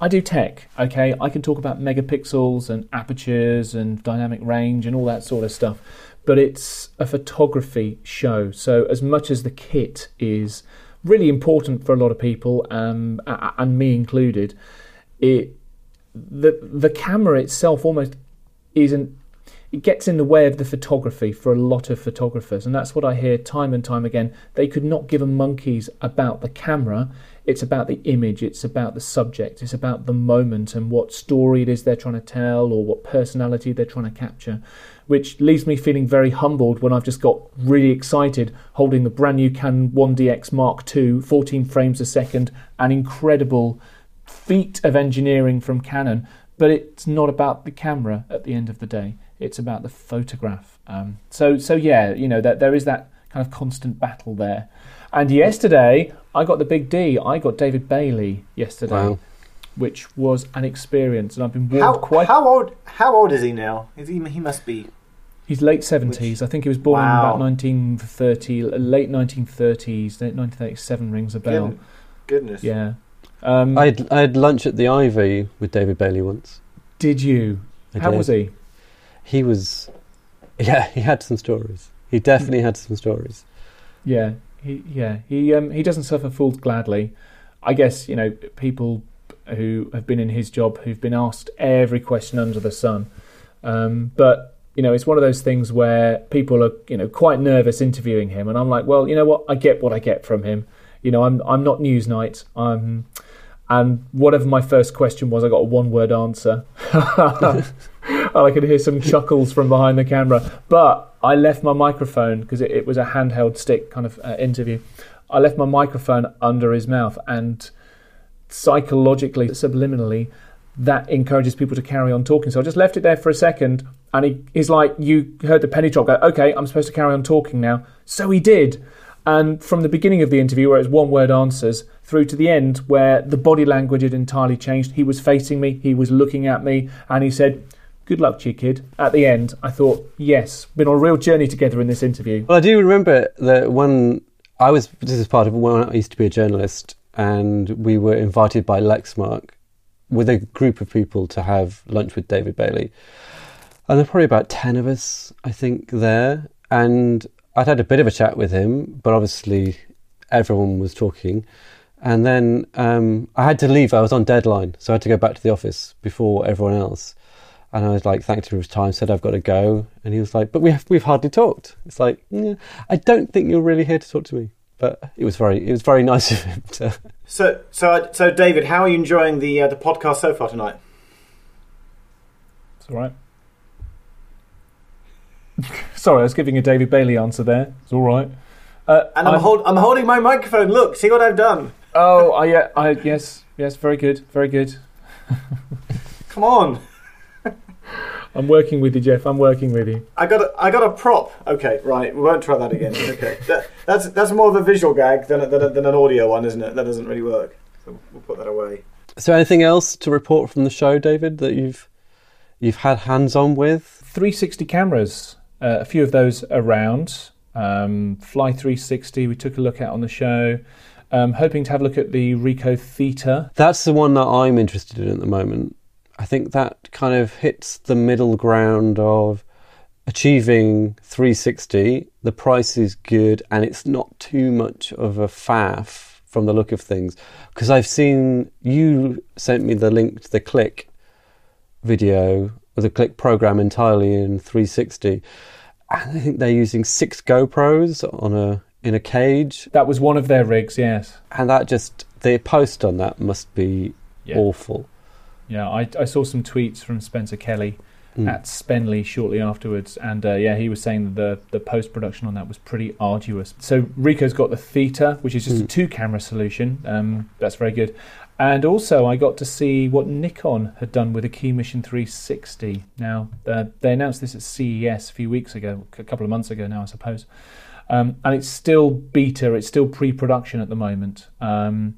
I 0.00 0.08
do 0.08 0.20
tech, 0.20 0.68
okay? 0.78 1.14
I 1.20 1.28
can 1.30 1.40
talk 1.40 1.56
about 1.56 1.80
megapixels 1.80 2.68
and 2.68 2.88
apertures 2.92 3.74
and 3.74 4.02
dynamic 4.02 4.40
range 4.42 4.86
and 4.86 4.94
all 4.94 5.04
that 5.06 5.22
sort 5.22 5.44
of 5.44 5.52
stuff, 5.52 5.78
but 6.26 6.38
it's 6.38 6.90
a 6.98 7.06
photography 7.06 7.98
show. 8.02 8.50
So, 8.50 8.84
as 8.84 9.00
much 9.02 9.30
as 9.30 9.44
the 9.44 9.50
kit 9.50 10.08
is 10.18 10.62
really 11.04 11.28
important 11.28 11.84
for 11.86 11.94
a 11.94 11.96
lot 11.96 12.10
of 12.10 12.18
people, 12.18 12.66
um, 12.70 13.20
and 13.26 13.78
me 13.78 13.94
included, 13.94 14.54
it 15.20 15.56
the 16.14 16.58
the 16.62 16.90
camera 16.90 17.40
itself 17.40 17.84
almost 17.84 18.14
isn't 18.74 19.16
it 19.74 19.82
gets 19.82 20.06
in 20.06 20.18
the 20.18 20.24
way 20.24 20.46
of 20.46 20.56
the 20.56 20.64
photography 20.64 21.32
for 21.32 21.52
a 21.52 21.58
lot 21.58 21.90
of 21.90 21.98
photographers 21.98 22.64
and 22.64 22.72
that's 22.72 22.94
what 22.94 23.04
I 23.04 23.16
hear 23.16 23.36
time 23.36 23.74
and 23.74 23.84
time 23.84 24.04
again 24.04 24.32
they 24.54 24.68
could 24.68 24.84
not 24.84 25.08
give 25.08 25.20
a 25.20 25.26
monkeys 25.26 25.90
about 26.00 26.42
the 26.42 26.48
camera 26.48 27.10
it's 27.44 27.60
about 27.60 27.88
the 27.88 28.00
image 28.04 28.40
it's 28.40 28.62
about 28.62 28.94
the 28.94 29.00
subject 29.00 29.62
it's 29.62 29.74
about 29.74 30.06
the 30.06 30.12
moment 30.12 30.76
and 30.76 30.92
what 30.92 31.12
story 31.12 31.62
it 31.62 31.68
is 31.68 31.82
they're 31.82 31.96
trying 31.96 32.14
to 32.14 32.20
tell 32.20 32.72
or 32.72 32.84
what 32.84 33.02
personality 33.02 33.72
they're 33.72 33.84
trying 33.84 34.04
to 34.04 34.16
capture 34.16 34.62
which 35.08 35.40
leaves 35.40 35.66
me 35.66 35.74
feeling 35.74 36.06
very 36.06 36.30
humbled 36.30 36.78
when 36.78 36.92
I've 36.92 37.04
just 37.04 37.20
got 37.20 37.42
really 37.58 37.90
excited 37.90 38.54
holding 38.74 39.02
the 39.02 39.10
brand 39.10 39.38
new 39.38 39.50
Canon 39.50 39.90
1DX 39.90 40.52
Mark 40.52 40.96
II 40.96 41.20
14 41.20 41.64
frames 41.64 42.00
a 42.00 42.06
second 42.06 42.52
an 42.78 42.92
incredible 42.92 43.80
feat 44.24 44.80
of 44.84 44.96
engineering 44.96 45.60
from 45.60 45.80
Canon, 45.80 46.26
but 46.56 46.70
it's 46.70 47.06
not 47.06 47.28
about 47.28 47.64
the 47.64 47.70
camera 47.70 48.24
at 48.30 48.44
the 48.44 48.54
end 48.54 48.68
of 48.68 48.78
the 48.78 48.86
day. 48.86 49.16
It's 49.40 49.58
about 49.58 49.82
the 49.82 49.88
photograph. 49.88 50.78
Um, 50.86 51.18
so, 51.30 51.58
so 51.58 51.74
yeah, 51.74 52.14
you 52.14 52.28
know 52.28 52.40
that 52.40 52.60
there 52.60 52.74
is 52.74 52.84
that 52.84 53.10
kind 53.30 53.44
of 53.44 53.52
constant 53.52 53.98
battle 53.98 54.34
there. 54.34 54.68
And 55.12 55.30
yesterday, 55.30 56.12
I 56.34 56.44
got 56.44 56.58
the 56.58 56.64
big 56.64 56.88
D. 56.88 57.18
I 57.18 57.38
got 57.38 57.56
David 57.58 57.88
Bailey 57.88 58.44
yesterday, 58.56 58.94
Wow. 58.94 59.18
which 59.76 60.14
was 60.16 60.46
an 60.54 60.64
experience, 60.64 61.36
and 61.36 61.44
I've 61.44 61.52
been 61.52 61.68
warned 61.68 61.82
How, 61.84 61.94
quite. 61.96 62.26
how 62.28 62.46
old? 62.48 62.74
How 62.84 63.14
old 63.14 63.32
is 63.32 63.42
he 63.42 63.52
now? 63.52 63.88
Is 63.96 64.08
he? 64.08 64.18
He 64.24 64.40
must 64.40 64.64
be. 64.66 64.86
He's 65.46 65.60
late 65.60 65.84
seventies. 65.84 66.40
I 66.40 66.46
think 66.46 66.64
he 66.64 66.68
was 66.68 66.78
born 66.78 67.00
in 67.02 67.06
about 67.08 67.38
nineteen 67.38 67.98
thirty, 67.98 68.62
late 68.62 69.10
nineteen 69.10 69.44
thirties. 69.46 70.20
Nineteen 70.20 70.48
thirty-seven 70.50 71.10
rings 71.10 71.34
a 71.34 71.40
bell. 71.40 71.68
Good- 71.68 71.78
Goodness. 72.26 72.64
Yeah. 72.64 72.94
Um, 73.42 73.76
I 73.76 73.86
had, 73.86 74.08
I 74.10 74.20
had 74.22 74.36
lunch 74.38 74.64
at 74.66 74.76
the 74.76 74.88
Ivy 74.88 75.48
with 75.60 75.70
David 75.70 75.98
Bailey 75.98 76.22
once. 76.22 76.60
Did 76.98 77.20
you? 77.20 77.60
I 77.94 77.98
How 77.98 78.10
did. 78.10 78.16
was 78.16 78.28
he? 78.28 78.48
He 79.24 79.42
was, 79.42 79.90
yeah, 80.58 80.88
he 80.90 81.00
had 81.00 81.22
some 81.22 81.36
stories. 81.36 81.90
He 82.10 82.20
definitely 82.20 82.60
had 82.60 82.76
some 82.76 82.94
stories. 82.96 83.44
Yeah, 84.04 84.34
he 84.62 84.82
yeah 84.88 85.18
he 85.28 85.52
um, 85.54 85.70
he 85.70 85.82
doesn't 85.82 86.04
suffer 86.04 86.30
fools 86.30 86.56
gladly. 86.56 87.12
I 87.62 87.74
guess 87.74 88.08
you 88.08 88.16
know 88.16 88.30
people 88.30 89.02
who 89.46 89.90
have 89.92 90.06
been 90.06 90.20
in 90.20 90.30
his 90.30 90.50
job 90.50 90.78
who've 90.78 91.00
been 91.00 91.14
asked 91.14 91.50
every 91.58 92.00
question 92.00 92.38
under 92.38 92.60
the 92.60 92.70
sun, 92.70 93.10
um, 93.62 94.12
but 94.16 94.56
you 94.74 94.82
know 94.82 94.92
it's 94.92 95.06
one 95.06 95.18
of 95.18 95.22
those 95.22 95.42
things 95.42 95.72
where 95.72 96.18
people 96.30 96.62
are 96.62 96.72
you 96.88 96.96
know 96.96 97.08
quite 97.08 97.40
nervous 97.40 97.80
interviewing 97.80 98.30
him, 98.30 98.48
and 98.48 98.56
I'm 98.56 98.68
like, 98.68 98.86
well, 98.86 99.08
you 99.08 99.14
know 99.14 99.24
what, 99.24 99.44
I 99.48 99.54
get 99.54 99.82
what 99.82 99.92
I 99.92 99.98
get 99.98 100.24
from 100.24 100.42
him. 100.44 100.66
You 101.02 101.10
know, 101.10 101.24
I'm 101.24 101.42
I'm 101.46 101.64
not 101.64 101.80
Newsnight. 101.80 102.44
I'm 102.56 103.06
and 103.68 104.04
whatever 104.12 104.44
my 104.44 104.60
first 104.60 104.94
question 104.94 105.30
was, 105.30 105.42
I 105.42 105.48
got 105.48 105.56
a 105.56 105.64
one 105.64 105.90
word 105.90 106.12
answer. 106.12 106.64
and 108.34 108.46
I 108.46 108.50
could 108.50 108.64
hear 108.64 108.78
some 108.78 109.00
chuckles 109.00 109.52
from 109.52 109.68
behind 109.68 109.98
the 109.98 110.04
camera. 110.04 110.60
But 110.68 111.14
I 111.22 111.34
left 111.34 111.62
my 111.62 111.72
microphone 111.72 112.40
because 112.40 112.60
it, 112.60 112.70
it 112.70 112.86
was 112.86 112.96
a 112.96 113.04
handheld 113.04 113.56
stick 113.56 113.90
kind 113.90 114.06
of 114.06 114.20
uh, 114.24 114.36
interview. 114.38 114.80
I 115.30 115.38
left 115.38 115.56
my 115.56 115.64
microphone 115.64 116.32
under 116.40 116.72
his 116.72 116.86
mouth, 116.86 117.18
and 117.26 117.68
psychologically, 118.48 119.48
subliminally, 119.48 120.30
that 120.76 121.08
encourages 121.08 121.54
people 121.54 121.76
to 121.76 121.82
carry 121.82 122.12
on 122.12 122.24
talking. 122.24 122.50
So 122.50 122.60
I 122.60 122.62
just 122.62 122.76
left 122.76 122.96
it 122.96 123.00
there 123.00 123.16
for 123.16 123.30
a 123.30 123.34
second, 123.34 123.86
and 124.12 124.24
he, 124.24 124.44
he's 124.52 124.70
like, 124.70 124.94
You 124.98 125.36
heard 125.42 125.62
the 125.62 125.68
penny 125.68 125.90
drop 125.90 126.06
go, 126.06 126.18
okay, 126.22 126.52
I'm 126.54 126.66
supposed 126.66 126.88
to 126.88 126.94
carry 126.94 127.12
on 127.12 127.22
talking 127.22 127.60
now. 127.60 127.84
So 128.04 128.30
he 128.30 128.40
did. 128.40 128.84
And 129.26 129.64
from 129.64 129.80
the 129.80 129.88
beginning 129.88 130.20
of 130.20 130.28
the 130.28 130.38
interview, 130.38 130.68
where 130.68 130.76
it 130.76 130.82
was 130.82 130.88
one 130.88 131.10
word 131.10 131.30
answers, 131.30 131.84
through 132.02 132.26
to 132.26 132.36
the 132.36 132.50
end, 132.50 132.78
where 132.86 133.22
the 133.22 133.38
body 133.38 133.64
language 133.64 134.02
had 134.02 134.12
entirely 134.12 134.56
changed, 134.56 134.92
he 134.92 135.02
was 135.02 135.18
facing 135.18 135.60
me, 135.60 135.80
he 135.82 135.94
was 135.94 136.10
looking 136.10 136.46
at 136.46 136.62
me, 136.62 136.90
and 137.08 137.24
he 137.24 137.30
said, 137.30 137.66
Good 138.06 138.20
luck 138.20 138.38
to 138.40 138.50
you, 138.50 138.54
kid. 138.54 138.84
At 138.98 139.12
the 139.12 139.24
end, 139.26 139.54
I 139.62 139.70
thought, 139.70 140.12
Yes, 140.18 140.66
been 140.76 140.88
on 140.88 140.94
a 140.94 140.98
real 140.98 141.16
journey 141.16 141.46
together 141.46 141.80
in 141.80 141.86
this 141.86 142.02
interview. 142.02 142.44
Well, 142.46 142.58
I 142.58 142.60
do 142.60 142.78
remember 142.78 143.28
that 143.38 143.72
when 143.72 144.20
I 144.60 144.70
was, 144.70 144.88
this 145.00 145.12
is 145.12 145.26
part 145.26 145.46
of 145.46 145.54
when 145.54 145.84
I 145.84 145.94
used 145.94 146.10
to 146.12 146.18
be 146.18 146.26
a 146.26 146.30
journalist, 146.30 146.96
and 147.14 147.70
we 147.70 147.96
were 147.96 148.14
invited 148.14 148.66
by 148.66 148.80
Lexmark 148.80 149.50
with 150.10 150.28
a 150.28 150.38
group 150.38 150.80
of 150.80 150.90
people 150.90 151.26
to 151.28 151.42
have 151.42 151.82
lunch 151.86 152.14
with 152.14 152.28
David 152.28 152.56
Bailey. 152.56 152.92
And 153.88 153.98
there 153.98 154.04
were 154.04 154.10
probably 154.10 154.24
about 154.24 154.48
10 154.48 154.76
of 154.76 154.86
us, 154.86 155.32
I 155.42 155.50
think, 155.50 155.90
there. 155.90 156.48
And 156.70 157.26
I'd 157.56 157.68
had 157.68 157.80
a 157.80 157.84
bit 157.84 158.00
of 158.00 158.06
a 158.06 158.10
chat 158.10 158.36
with 158.36 158.50
him, 158.50 159.00
but 159.02 159.14
obviously 159.14 159.76
everyone 160.30 160.78
was 160.78 160.94
talking. 160.94 161.46
And 162.02 162.26
then 162.26 162.66
um, 162.74 163.28
I 163.36 163.44
had 163.44 163.58
to 163.60 163.68
leave. 163.68 163.94
I 163.94 164.00
was 164.00 164.12
on 164.12 164.24
deadline, 164.24 164.74
so 164.78 164.92
I 164.92 164.94
had 164.94 165.02
to 165.02 165.08
go 165.08 165.16
back 165.16 165.36
to 165.36 165.42
the 165.42 165.50
office 165.50 165.94
before 166.02 166.46
everyone 166.46 166.74
else. 166.74 167.14
And 167.74 167.84
I 167.84 167.88
was 167.88 168.04
like, 168.04 168.22
thanked 168.22 168.46
him 168.46 168.50
for 168.50 168.56
his 168.58 168.68
time, 168.68 168.92
said 168.92 169.10
I've 169.10 169.20
got 169.20 169.32
to 169.32 169.40
go. 169.40 169.88
And 170.04 170.14
he 170.14 170.20
was 170.20 170.32
like, 170.32 170.52
but 170.52 170.62
we 170.62 170.70
have, 170.70 170.84
we've 170.88 171.02
hardly 171.02 171.28
talked. 171.28 171.74
It's 171.84 171.98
like, 171.98 172.24
yeah, 172.30 172.54
I 172.88 172.94
don't 172.94 173.32
think 173.32 173.50
you're 173.50 173.60
really 173.60 173.84
here 173.84 173.98
to 173.98 174.08
talk 174.08 174.24
to 174.26 174.36
me. 174.36 174.50
But 174.78 175.12
it 175.16 175.24
was 175.24 175.36
very, 175.36 175.66
it 175.66 175.72
was 175.72 175.82
very 175.82 176.02
nice 176.14 176.30
of 176.30 176.44
him 176.44 176.62
to. 176.72 176.94
So, 177.26 177.60
so, 177.72 178.08
so, 178.12 178.30
David, 178.30 178.66
how 178.66 178.82
are 178.82 178.88
you 178.88 178.94
enjoying 178.94 179.40
the 179.40 179.60
uh, 179.60 179.66
the 179.66 179.76
podcast 179.76 180.16
so 180.16 180.32
far 180.32 180.48
tonight? 180.48 180.76
It's 182.78 182.88
all 182.88 182.96
right. 182.96 183.12
Sorry, 185.96 186.20
I 186.20 186.22
was 186.22 186.34
giving 186.34 186.56
a 186.56 186.62
David 186.62 186.90
Bailey 186.90 187.18
answer 187.18 187.42
there. 187.42 187.74
It's 187.82 187.92
all 187.92 188.02
right. 188.02 188.30
Uh, 188.86 189.04
And 189.16 189.26
I'm, 189.26 189.40
hold, 189.40 189.62
I'm 189.64 189.76
holding 189.76 190.06
my 190.06 190.20
microphone. 190.20 190.68
Look, 190.68 190.94
see 190.94 191.10
what 191.10 191.20
I've 191.20 191.36
done. 191.36 191.72
Oh, 191.94 192.32
I, 192.32 192.44
yeah, 192.44 192.68
I, 192.76 192.90
yes, 192.90 193.44
yes, 193.56 193.74
very 193.76 193.96
good, 193.96 194.20
very 194.32 194.48
good. 194.48 194.76
Come 196.28 196.44
on, 196.44 196.80
I'm 198.34 198.48
working 198.48 198.80
with 198.80 198.94
you, 198.94 199.00
Jeff. 199.00 199.26
I'm 199.26 199.38
working 199.38 199.72
with 199.72 199.88
you. 199.88 200.06
I 200.16 200.26
got 200.26 200.40
a, 200.40 200.52
I 200.58 200.70
got 200.70 200.82
a 200.82 200.90
prop. 200.90 201.32
Okay, 201.46 201.80
right, 201.84 202.14
we 202.14 202.20
won't 202.20 202.42
try 202.42 202.58
that 202.58 202.72
again. 202.72 202.94
Okay, 203.14 203.38
that, 203.46 203.70
that's 203.86 204.08
that's 204.10 204.32
more 204.32 204.48
of 204.48 204.56
a 204.56 204.62
visual 204.62 204.92
gag 204.92 205.28
than 205.28 205.40
a, 205.40 205.46
than, 205.46 205.62
a, 205.62 205.68
than 205.68 205.86
an 205.86 205.94
audio 205.94 206.28
one, 206.28 206.44
isn't 206.44 206.60
it? 206.60 206.74
That 206.74 206.84
doesn't 206.84 207.06
really 207.06 207.22
work. 207.22 207.56
So 207.84 207.98
we'll 208.12 208.22
put 208.22 208.38
that 208.38 208.48
away. 208.48 208.84
So, 209.16 209.32
anything 209.32 209.62
else 209.62 209.96
to 209.96 210.10
report 210.10 210.50
from 210.50 210.64
the 210.64 210.70
show, 210.70 210.98
David, 210.98 211.38
that 211.38 211.54
you've 211.54 211.88
you've 212.58 212.76
had 212.76 213.00
hands 213.00 213.36
on 213.36 213.54
with? 213.54 213.84
360 213.84 214.64
cameras, 214.64 215.36
uh, 215.60 215.78
a 215.80 215.84
few 215.84 216.02
of 216.02 216.12
those 216.12 216.44
around. 216.50 217.30
Um, 217.54 218.16
Fly 218.16 218.50
360, 218.50 219.28
we 219.28 219.36
took 219.36 219.58
a 219.58 219.60
look 219.60 219.80
at 219.80 219.90
on 219.90 220.00
the 220.00 220.08
show. 220.08 220.58
Um, 221.12 221.34
hoping 221.34 221.62
to 221.64 221.70
have 221.70 221.80
a 221.80 221.84
look 221.84 221.98
at 221.98 222.10
the 222.10 222.34
Ricoh 222.34 222.78
Theta. 222.78 223.50
That's 223.54 223.84
the 223.84 223.92
one 223.92 224.14
that 224.14 224.26
I'm 224.26 224.58
interested 224.58 224.98
in 224.98 225.08
at 225.08 225.20
the 225.20 225.26
moment. 225.26 225.76
I 226.18 226.24
think 226.26 226.52
that 226.52 226.90
kind 226.92 227.14
of 227.14 227.34
hits 227.34 227.78
the 227.78 227.94
middle 227.94 228.36
ground 228.36 228.98
of 228.98 229.44
achieving 230.06 230.96
360. 231.02 232.06
The 232.22 232.32
price 232.32 232.76
is 232.76 232.94
good, 232.94 233.42
and 233.50 233.64
it's 233.64 233.84
not 233.86 234.18
too 234.20 234.52
much 234.52 234.92
of 234.92 235.18
a 235.18 235.26
faff 235.26 236.20
from 236.24 236.46
the 236.46 236.52
look 236.52 236.72
of 236.72 236.80
things. 236.80 237.16
Because 237.52 237.70
I've 237.70 237.86
seen 237.86 238.50
you 238.62 239.22
sent 239.36 239.64
me 239.64 239.74
the 239.74 239.90
link 239.90 240.20
to 240.22 240.30
the 240.30 240.40
Click 240.40 240.88
video 241.82 242.50
or 242.76 242.82
the 242.82 242.90
Click 242.90 243.16
program 243.16 243.58
entirely 243.60 244.14
in 244.14 244.38
360, 244.38 245.22
and 245.90 246.10
I 246.16 246.20
think 246.20 246.38
they're 246.38 246.50
using 246.50 246.84
six 246.84 247.20
GoPros 247.20 248.04
on 248.22 248.34
a 248.34 248.62
in 248.82 248.94
a 248.94 249.00
cage, 249.00 249.66
That 249.72 249.86
was 249.86 249.98
one 249.98 250.18
of 250.18 250.28
their 250.28 250.44
rigs, 250.44 250.76
yes. 250.76 251.16
and 251.32 251.48
that 251.48 251.66
just 251.66 252.04
the 252.20 252.36
post 252.36 252.84
on 252.84 252.98
that 252.98 253.18
must 253.18 253.52
be 253.54 253.94
Yeah. 254.26 254.36
awful. 254.36 254.86
Yeah, 255.48 255.68
I, 255.68 255.88
I 255.98 256.04
saw 256.04 256.24
some 256.24 256.42
tweets 256.42 256.78
from 256.78 257.00
Spencer 257.00 257.36
Kelly 257.36 257.78
Mm. 258.16 258.28
at 258.28 258.44
Spenley 258.44 259.04
shortly 259.04 259.40
afterwards, 259.40 259.96
and 259.96 260.24
uh, 260.24 260.34
yeah, 260.34 260.54
he 260.56 260.68
was 260.68 260.80
saying 260.80 261.02
that 261.02 261.14
the, 261.16 261.38
the 261.50 261.58
post 261.58 261.92
production 261.92 262.28
on 262.28 262.34
that 262.34 262.46
was 262.46 262.58
pretty 262.58 262.94
arduous. 263.00 263.54
So 263.58 263.86
Ricoh's 263.96 264.32
got 264.32 264.50
the 264.50 264.56
Theta, 264.56 265.18
which 265.22 265.34
is 265.34 265.46
just 265.46 265.60
a 265.62 265.64
Mm. 265.64 265.68
two 265.68 265.88
camera 265.88 266.20
solution. 266.20 266.78
Um, 266.86 267.28
that's 267.40 267.56
very 267.56 267.72
good. 267.72 267.92
And 268.38 268.64
also, 268.64 269.04
I 269.04 269.16
got 269.16 269.36
to 269.38 269.44
see 269.44 269.88
what 269.88 270.06
Nikon 270.06 270.74
had 270.78 270.92
done 270.92 271.12
with 271.12 271.24
a 271.24 271.28
KeyMission 271.28 271.82
360. 271.82 272.84
Now, 273.00 273.30
uh, 273.48 273.64
they 273.80 273.92
announced 273.92 274.20
this 274.20 274.36
at 274.36 274.42
CES 274.42 275.10
a 275.10 275.12
few 275.12 275.28
weeks 275.28 275.56
ago, 275.56 275.84
a 275.98 276.04
couple 276.04 276.22
of 276.22 276.30
months 276.30 276.52
ago 276.52 276.68
now, 276.68 276.82
I 276.82 276.84
suppose. 276.84 277.26
Um, 277.90 278.14
and 278.24 278.32
it's 278.36 278.46
still 278.48 278.90
beta, 278.90 279.54
it's 279.54 279.66
still 279.66 279.88
pre 279.88 280.12
production 280.12 280.60
at 280.60 280.68
the 280.68 280.76
moment. 280.76 281.26
Um, 281.40 281.96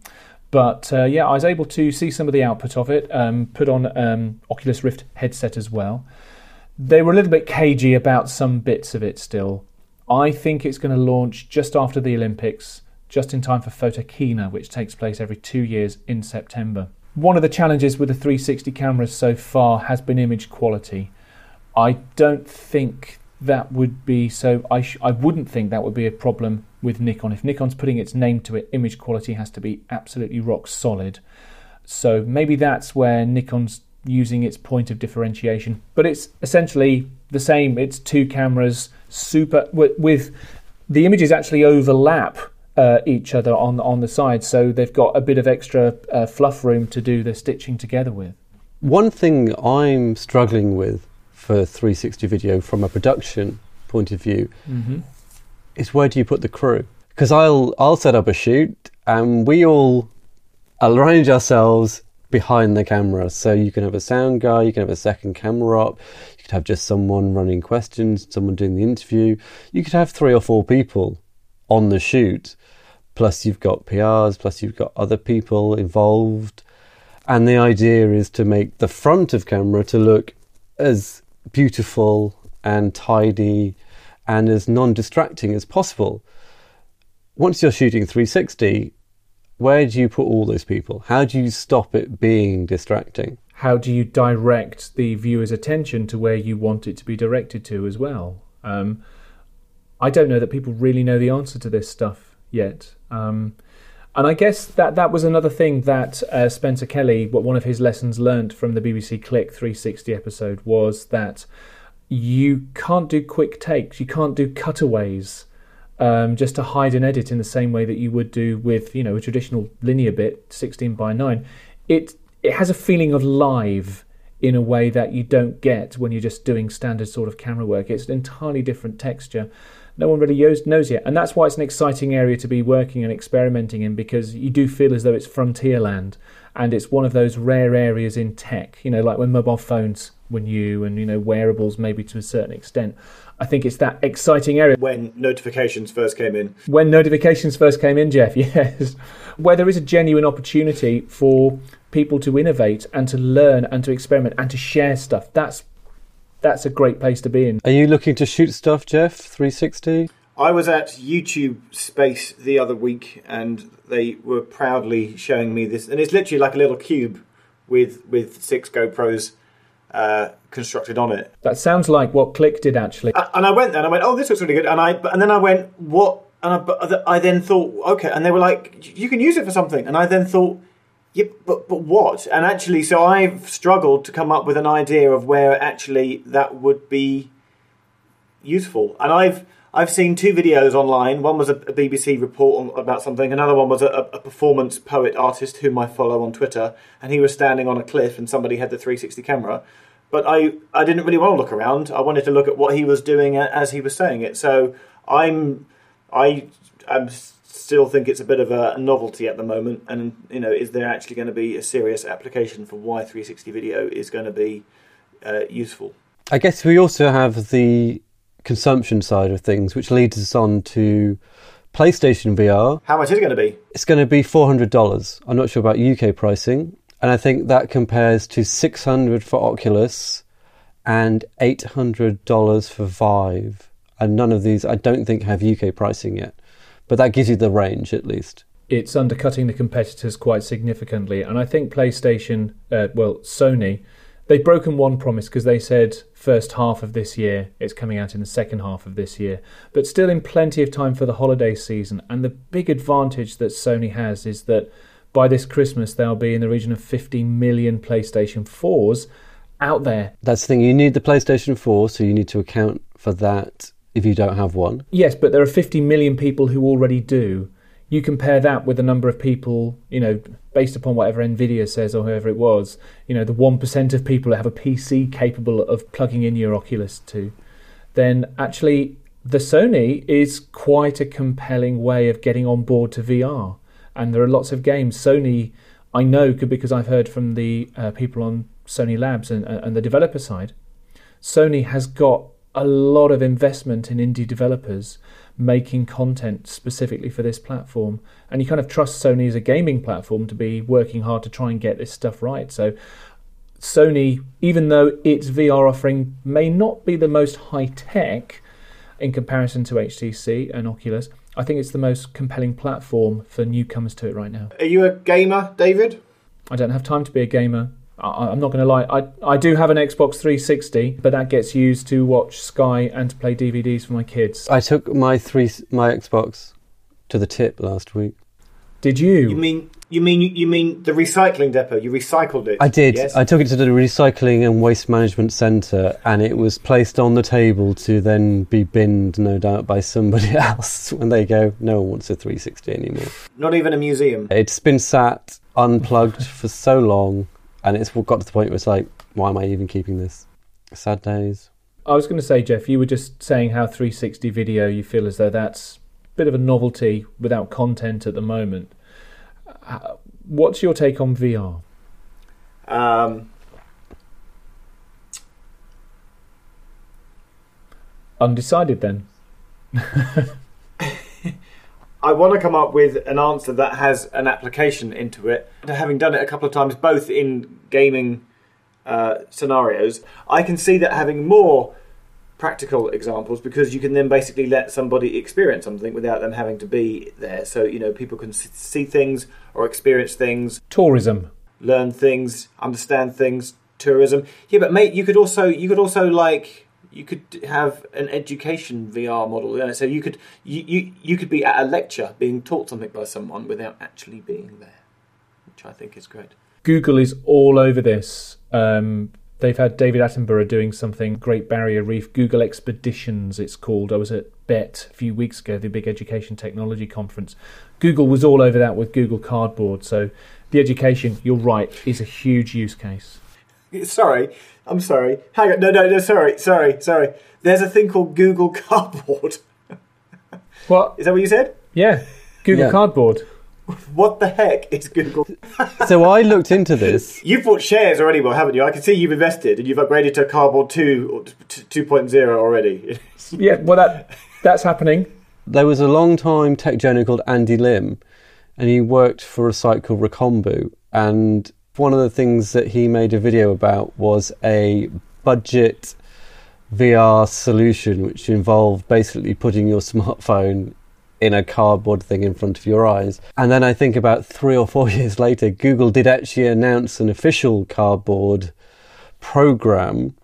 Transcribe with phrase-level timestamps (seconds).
[0.50, 3.46] but uh, yeah, I was able to see some of the output of it, um,
[3.52, 6.06] put on um, Oculus Rift headset as well.
[6.78, 9.64] They were a little bit cagey about some bits of it still.
[10.08, 14.50] I think it's going to launch just after the Olympics, just in time for Photokina,
[14.50, 16.88] which takes place every two years in September.
[17.14, 21.10] One of the challenges with the 360 cameras so far has been image quality.
[21.74, 24.64] I don't think that would be so.
[24.70, 27.32] I, sh- I wouldn't think that would be a problem with Nikon.
[27.32, 31.20] If Nikon's putting its name to it, image quality has to be absolutely rock solid.
[31.84, 35.82] So maybe that's where Nikon's using its point of differentiation.
[35.94, 37.78] But it's essentially the same.
[37.78, 40.34] It's two cameras, super with, with
[40.88, 42.38] the images actually overlap
[42.76, 46.26] uh, each other on on the side, so they've got a bit of extra uh,
[46.26, 48.34] fluff room to do the stitching together with.
[48.80, 51.06] One thing I'm struggling with
[51.46, 54.98] for 360 video from a production point of view Mm-hmm.
[55.76, 56.84] is where do you put the crew?
[57.10, 60.08] Because I'll I'll set up a shoot and we all
[60.82, 63.30] arrange ourselves behind the camera.
[63.30, 66.00] So you can have a sound guy, you can have a second camera up,
[66.36, 69.36] you could have just someone running questions, someone doing the interview.
[69.72, 71.18] You could have three or four people
[71.68, 72.56] on the shoot.
[73.14, 76.62] Plus you've got PRs, plus you've got other people involved.
[77.28, 80.34] And the idea is to make the front of camera to look
[80.78, 81.22] as
[81.56, 83.74] beautiful and tidy
[84.26, 86.22] and as non-distracting as possible.
[87.34, 88.92] Once you're shooting 360,
[89.56, 91.04] where do you put all those people?
[91.06, 93.38] How do you stop it being distracting?
[93.60, 97.64] how do you direct the viewer's attention to where you want it to be directed
[97.64, 98.42] to as well?
[98.62, 99.02] Um,
[99.98, 102.94] I don't know that people really know the answer to this stuff yet.
[103.10, 103.54] Um,
[104.16, 107.64] and I guess that that was another thing that uh, Spencer Kelly, what one of
[107.64, 111.44] his lessons learned from the BBC Click 360 episode was that
[112.08, 115.44] you can't do quick takes, you can't do cutaways
[115.98, 118.94] um, just to hide an edit in the same way that you would do with
[118.94, 121.44] you know a traditional linear bit 16 by 9
[121.88, 124.04] it it has a feeling of live
[124.40, 127.64] in a way that you don't get when you're just doing standard sort of camera
[127.64, 129.50] work it's an entirely different texture
[129.96, 133.02] no one really knows yet and that's why it's an exciting area to be working
[133.02, 136.16] and experimenting in because you do feel as though it's frontier land
[136.54, 140.10] and it's one of those rare areas in tech you know like when mobile phones
[140.28, 142.94] were new and you know wearables maybe to a certain extent
[143.38, 144.76] I think it's that exciting area.
[144.78, 146.54] When notifications first came in.
[146.66, 148.96] When notifications first came in, Jeff, yes.
[149.36, 151.58] Where there is a genuine opportunity for
[151.96, 155.32] people to innovate and to learn and to experiment and to share stuff.
[155.32, 155.64] That's
[156.42, 157.58] that's a great place to be in.
[157.64, 159.14] Are you looking to shoot stuff, Jeff?
[159.14, 160.10] 360?
[160.36, 165.88] I was at YouTube Space the other week and they were proudly showing me this
[165.88, 167.24] and it's literally like a little cube
[167.66, 169.32] with with six GoPros
[169.92, 171.32] uh, constructed on it.
[171.40, 173.14] That sounds like what Click did actually.
[173.32, 174.66] And I went there and I went, oh, this looks really good.
[174.66, 176.24] And I and then I went, what?
[176.42, 178.10] And I, I then thought, okay.
[178.10, 179.86] And they were like, you can use it for something.
[179.86, 180.60] And I then thought,
[181.16, 182.26] yeah, but but what?
[182.26, 186.56] And actually, so I've struggled to come up with an idea of where actually that
[186.56, 187.30] would be
[188.42, 188.94] useful.
[189.00, 191.22] And I've I've seen two videos online.
[191.22, 193.32] One was a, a BBC report on, about something.
[193.32, 197.18] Another one was a, a, performance poet artist whom I follow on Twitter, and he
[197.18, 199.62] was standing on a cliff, and somebody had the 360 camera.
[200.10, 201.90] But I, I didn't really want to look around.
[201.90, 204.36] I wanted to look at what he was doing as he was saying it.
[204.36, 204.74] So
[205.08, 205.64] I'm,
[206.12, 206.48] I,
[206.86, 207.08] I'm
[207.66, 209.82] still think it's a bit of a novelty at the moment.
[209.88, 213.50] And you know, is there actually going to be a serious application for why 360
[213.50, 214.62] video is going to be
[215.24, 215.92] uh, useful?
[216.30, 218.00] I guess we also have the
[218.44, 221.18] consumption side of things, which leads us on to
[221.74, 222.80] PlayStation VR.
[222.84, 223.58] How much is it going to be?
[223.72, 225.20] It's going to be $400.
[225.26, 226.76] I'm not sure about UK pricing.
[227.02, 230.22] And I think that compares to 600 for Oculus
[230.84, 233.70] and $800 for Vive.
[233.98, 236.35] And none of these, I don't think, have UK pricing yet.
[236.88, 238.44] But that gives you the range at least.
[238.68, 241.22] It's undercutting the competitors quite significantly.
[241.22, 243.84] And I think PlayStation, uh, well, Sony,
[244.26, 247.50] they've broken one promise because they said first half of this year.
[247.60, 249.40] It's coming out in the second half of this year,
[249.72, 252.02] but still in plenty of time for the holiday season.
[252.10, 254.72] And the big advantage that Sony has is that
[255.12, 259.06] by this Christmas there'll be in the region of 50 million PlayStation 4s
[259.60, 260.14] out there.
[260.22, 260.60] That's the thing.
[260.60, 264.36] You need the PlayStation 4, so you need to account for that if you don't
[264.36, 264.84] have one.
[264.90, 267.50] Yes, but there are 50 million people who already do
[267.88, 270.20] you compare that with the number of people, you know,
[270.54, 274.30] based upon whatever Nvidia says or whoever it was, you know, the 1% of people
[274.30, 277.32] that have a PC capable of plugging in your Oculus to,
[277.94, 283.56] then actually the Sony is quite a compelling way of getting on board to VR.
[283.94, 284.96] And there are lots of games.
[284.96, 285.52] Sony,
[285.94, 289.80] I know because I've heard from the uh, people on Sony Labs and, and the
[289.80, 290.52] developer side,
[291.22, 292.24] Sony has got
[292.56, 294.98] a lot of investment in indie developers
[295.38, 298.00] making content specifically for this platform.
[298.30, 301.28] And you kind of trust Sony as a gaming platform to be working hard to
[301.28, 302.50] try and get this stuff right.
[302.50, 302.72] So,
[303.60, 308.42] Sony, even though its VR offering may not be the most high tech
[308.98, 313.94] in comparison to HTC and Oculus, I think it's the most compelling platform for newcomers
[313.96, 314.48] to it right now.
[314.58, 316.02] Are you a gamer, David?
[316.50, 317.72] I don't have time to be a gamer.
[317.98, 318.84] I, am not going to lie.
[318.84, 323.08] I I do have an Xbox 360, but that gets used to watch Sky and
[323.10, 324.48] to play DVDs for my kids.
[324.48, 326.52] I took my three my Xbox
[327.08, 328.14] to the tip last week.
[328.82, 329.30] Did you?
[329.30, 331.76] You mean you mean you mean the recycling depot?
[331.76, 332.58] You recycled it.
[332.60, 332.96] I did.
[332.96, 333.16] Yes?
[333.16, 337.14] I took it to the recycling and waste management centre, and it was placed on
[337.14, 341.54] the table to then be binned, no doubt, by somebody else when they go.
[341.60, 343.06] No one wants a 360 anymore.
[343.38, 344.28] Not even a museum.
[344.30, 347.26] It's been sat unplugged for so long
[347.66, 350.26] and it's got to the point where it's like, why am I even keeping this?
[350.72, 351.50] Sad days.
[351.84, 355.04] I was going to say, Jeff, you were just saying how 360 video you feel
[355.04, 358.72] as though that's a bit of a novelty without content at the moment.
[359.64, 361.60] Uh, what's your take on VR?
[362.68, 363.30] Um,
[368.20, 369.08] Undecided then.
[372.06, 375.50] I want to come up with an answer that has an application into it.
[375.66, 378.24] Having done it a couple of times, both in gaming
[378.86, 381.74] uh, scenarios, I can see that having more
[382.38, 386.66] practical examples because you can then basically let somebody experience something without them having to
[386.66, 387.44] be there.
[387.44, 390.60] So, you know, people can see things or experience things.
[390.70, 391.32] Tourism.
[391.60, 394.26] learn things, understand things, tourism.
[394.48, 396.65] Yeah, but mate, you could also you could also like
[396.96, 399.58] you could have an education VR model.
[399.58, 399.72] Yeah?
[399.72, 403.04] So you could you, you you could be at a lecture being taught something by
[403.04, 404.80] someone without actually being there,
[405.46, 406.32] which I think is great.
[406.62, 408.38] Google is all over this.
[408.50, 413.92] Um, they've had David Attenborough doing something Great Barrier Reef, Google Expeditions, it's called.
[413.92, 417.36] I was at BETT a few weeks ago, the big education technology conference.
[417.78, 419.84] Google was all over that with Google Cardboard.
[419.84, 420.10] So
[420.50, 423.20] the education, you're right, is a huge use case.
[423.84, 424.34] Sorry,
[424.66, 425.18] I'm sorry.
[425.32, 425.98] Hang on, no, no, no.
[425.98, 427.14] Sorry, sorry, sorry.
[427.42, 429.36] There's a thing called Google Cardboard.
[430.68, 430.94] What?
[430.98, 431.54] Is that what you said?
[431.74, 432.04] Yeah,
[432.44, 432.70] Google Yeah.
[432.70, 433.22] Cardboard.
[433.94, 435.26] What the heck is Google?
[435.86, 437.20] So I looked into this.
[437.24, 438.62] You've bought shares already, well, haven't you?
[438.62, 442.98] I can see you've invested and you've upgraded to Cardboard 2 or t- 2.0 already.
[443.32, 444.10] Yeah, well, that
[444.44, 445.04] that's happening.
[445.48, 447.98] There was a long time tech journal called Andy Lim,
[448.56, 450.70] and he worked for a site called Recombu.
[450.92, 454.90] And one of the things that he made a video about was a
[455.24, 455.94] budget
[456.74, 460.74] VR solution, which involved basically putting your smartphone
[461.20, 463.20] in a cardboard thing in front of your eyes.
[463.36, 467.08] And then I think about three or four years later, Google did actually announce an
[467.08, 468.52] official cardboard
[469.20, 470.14] program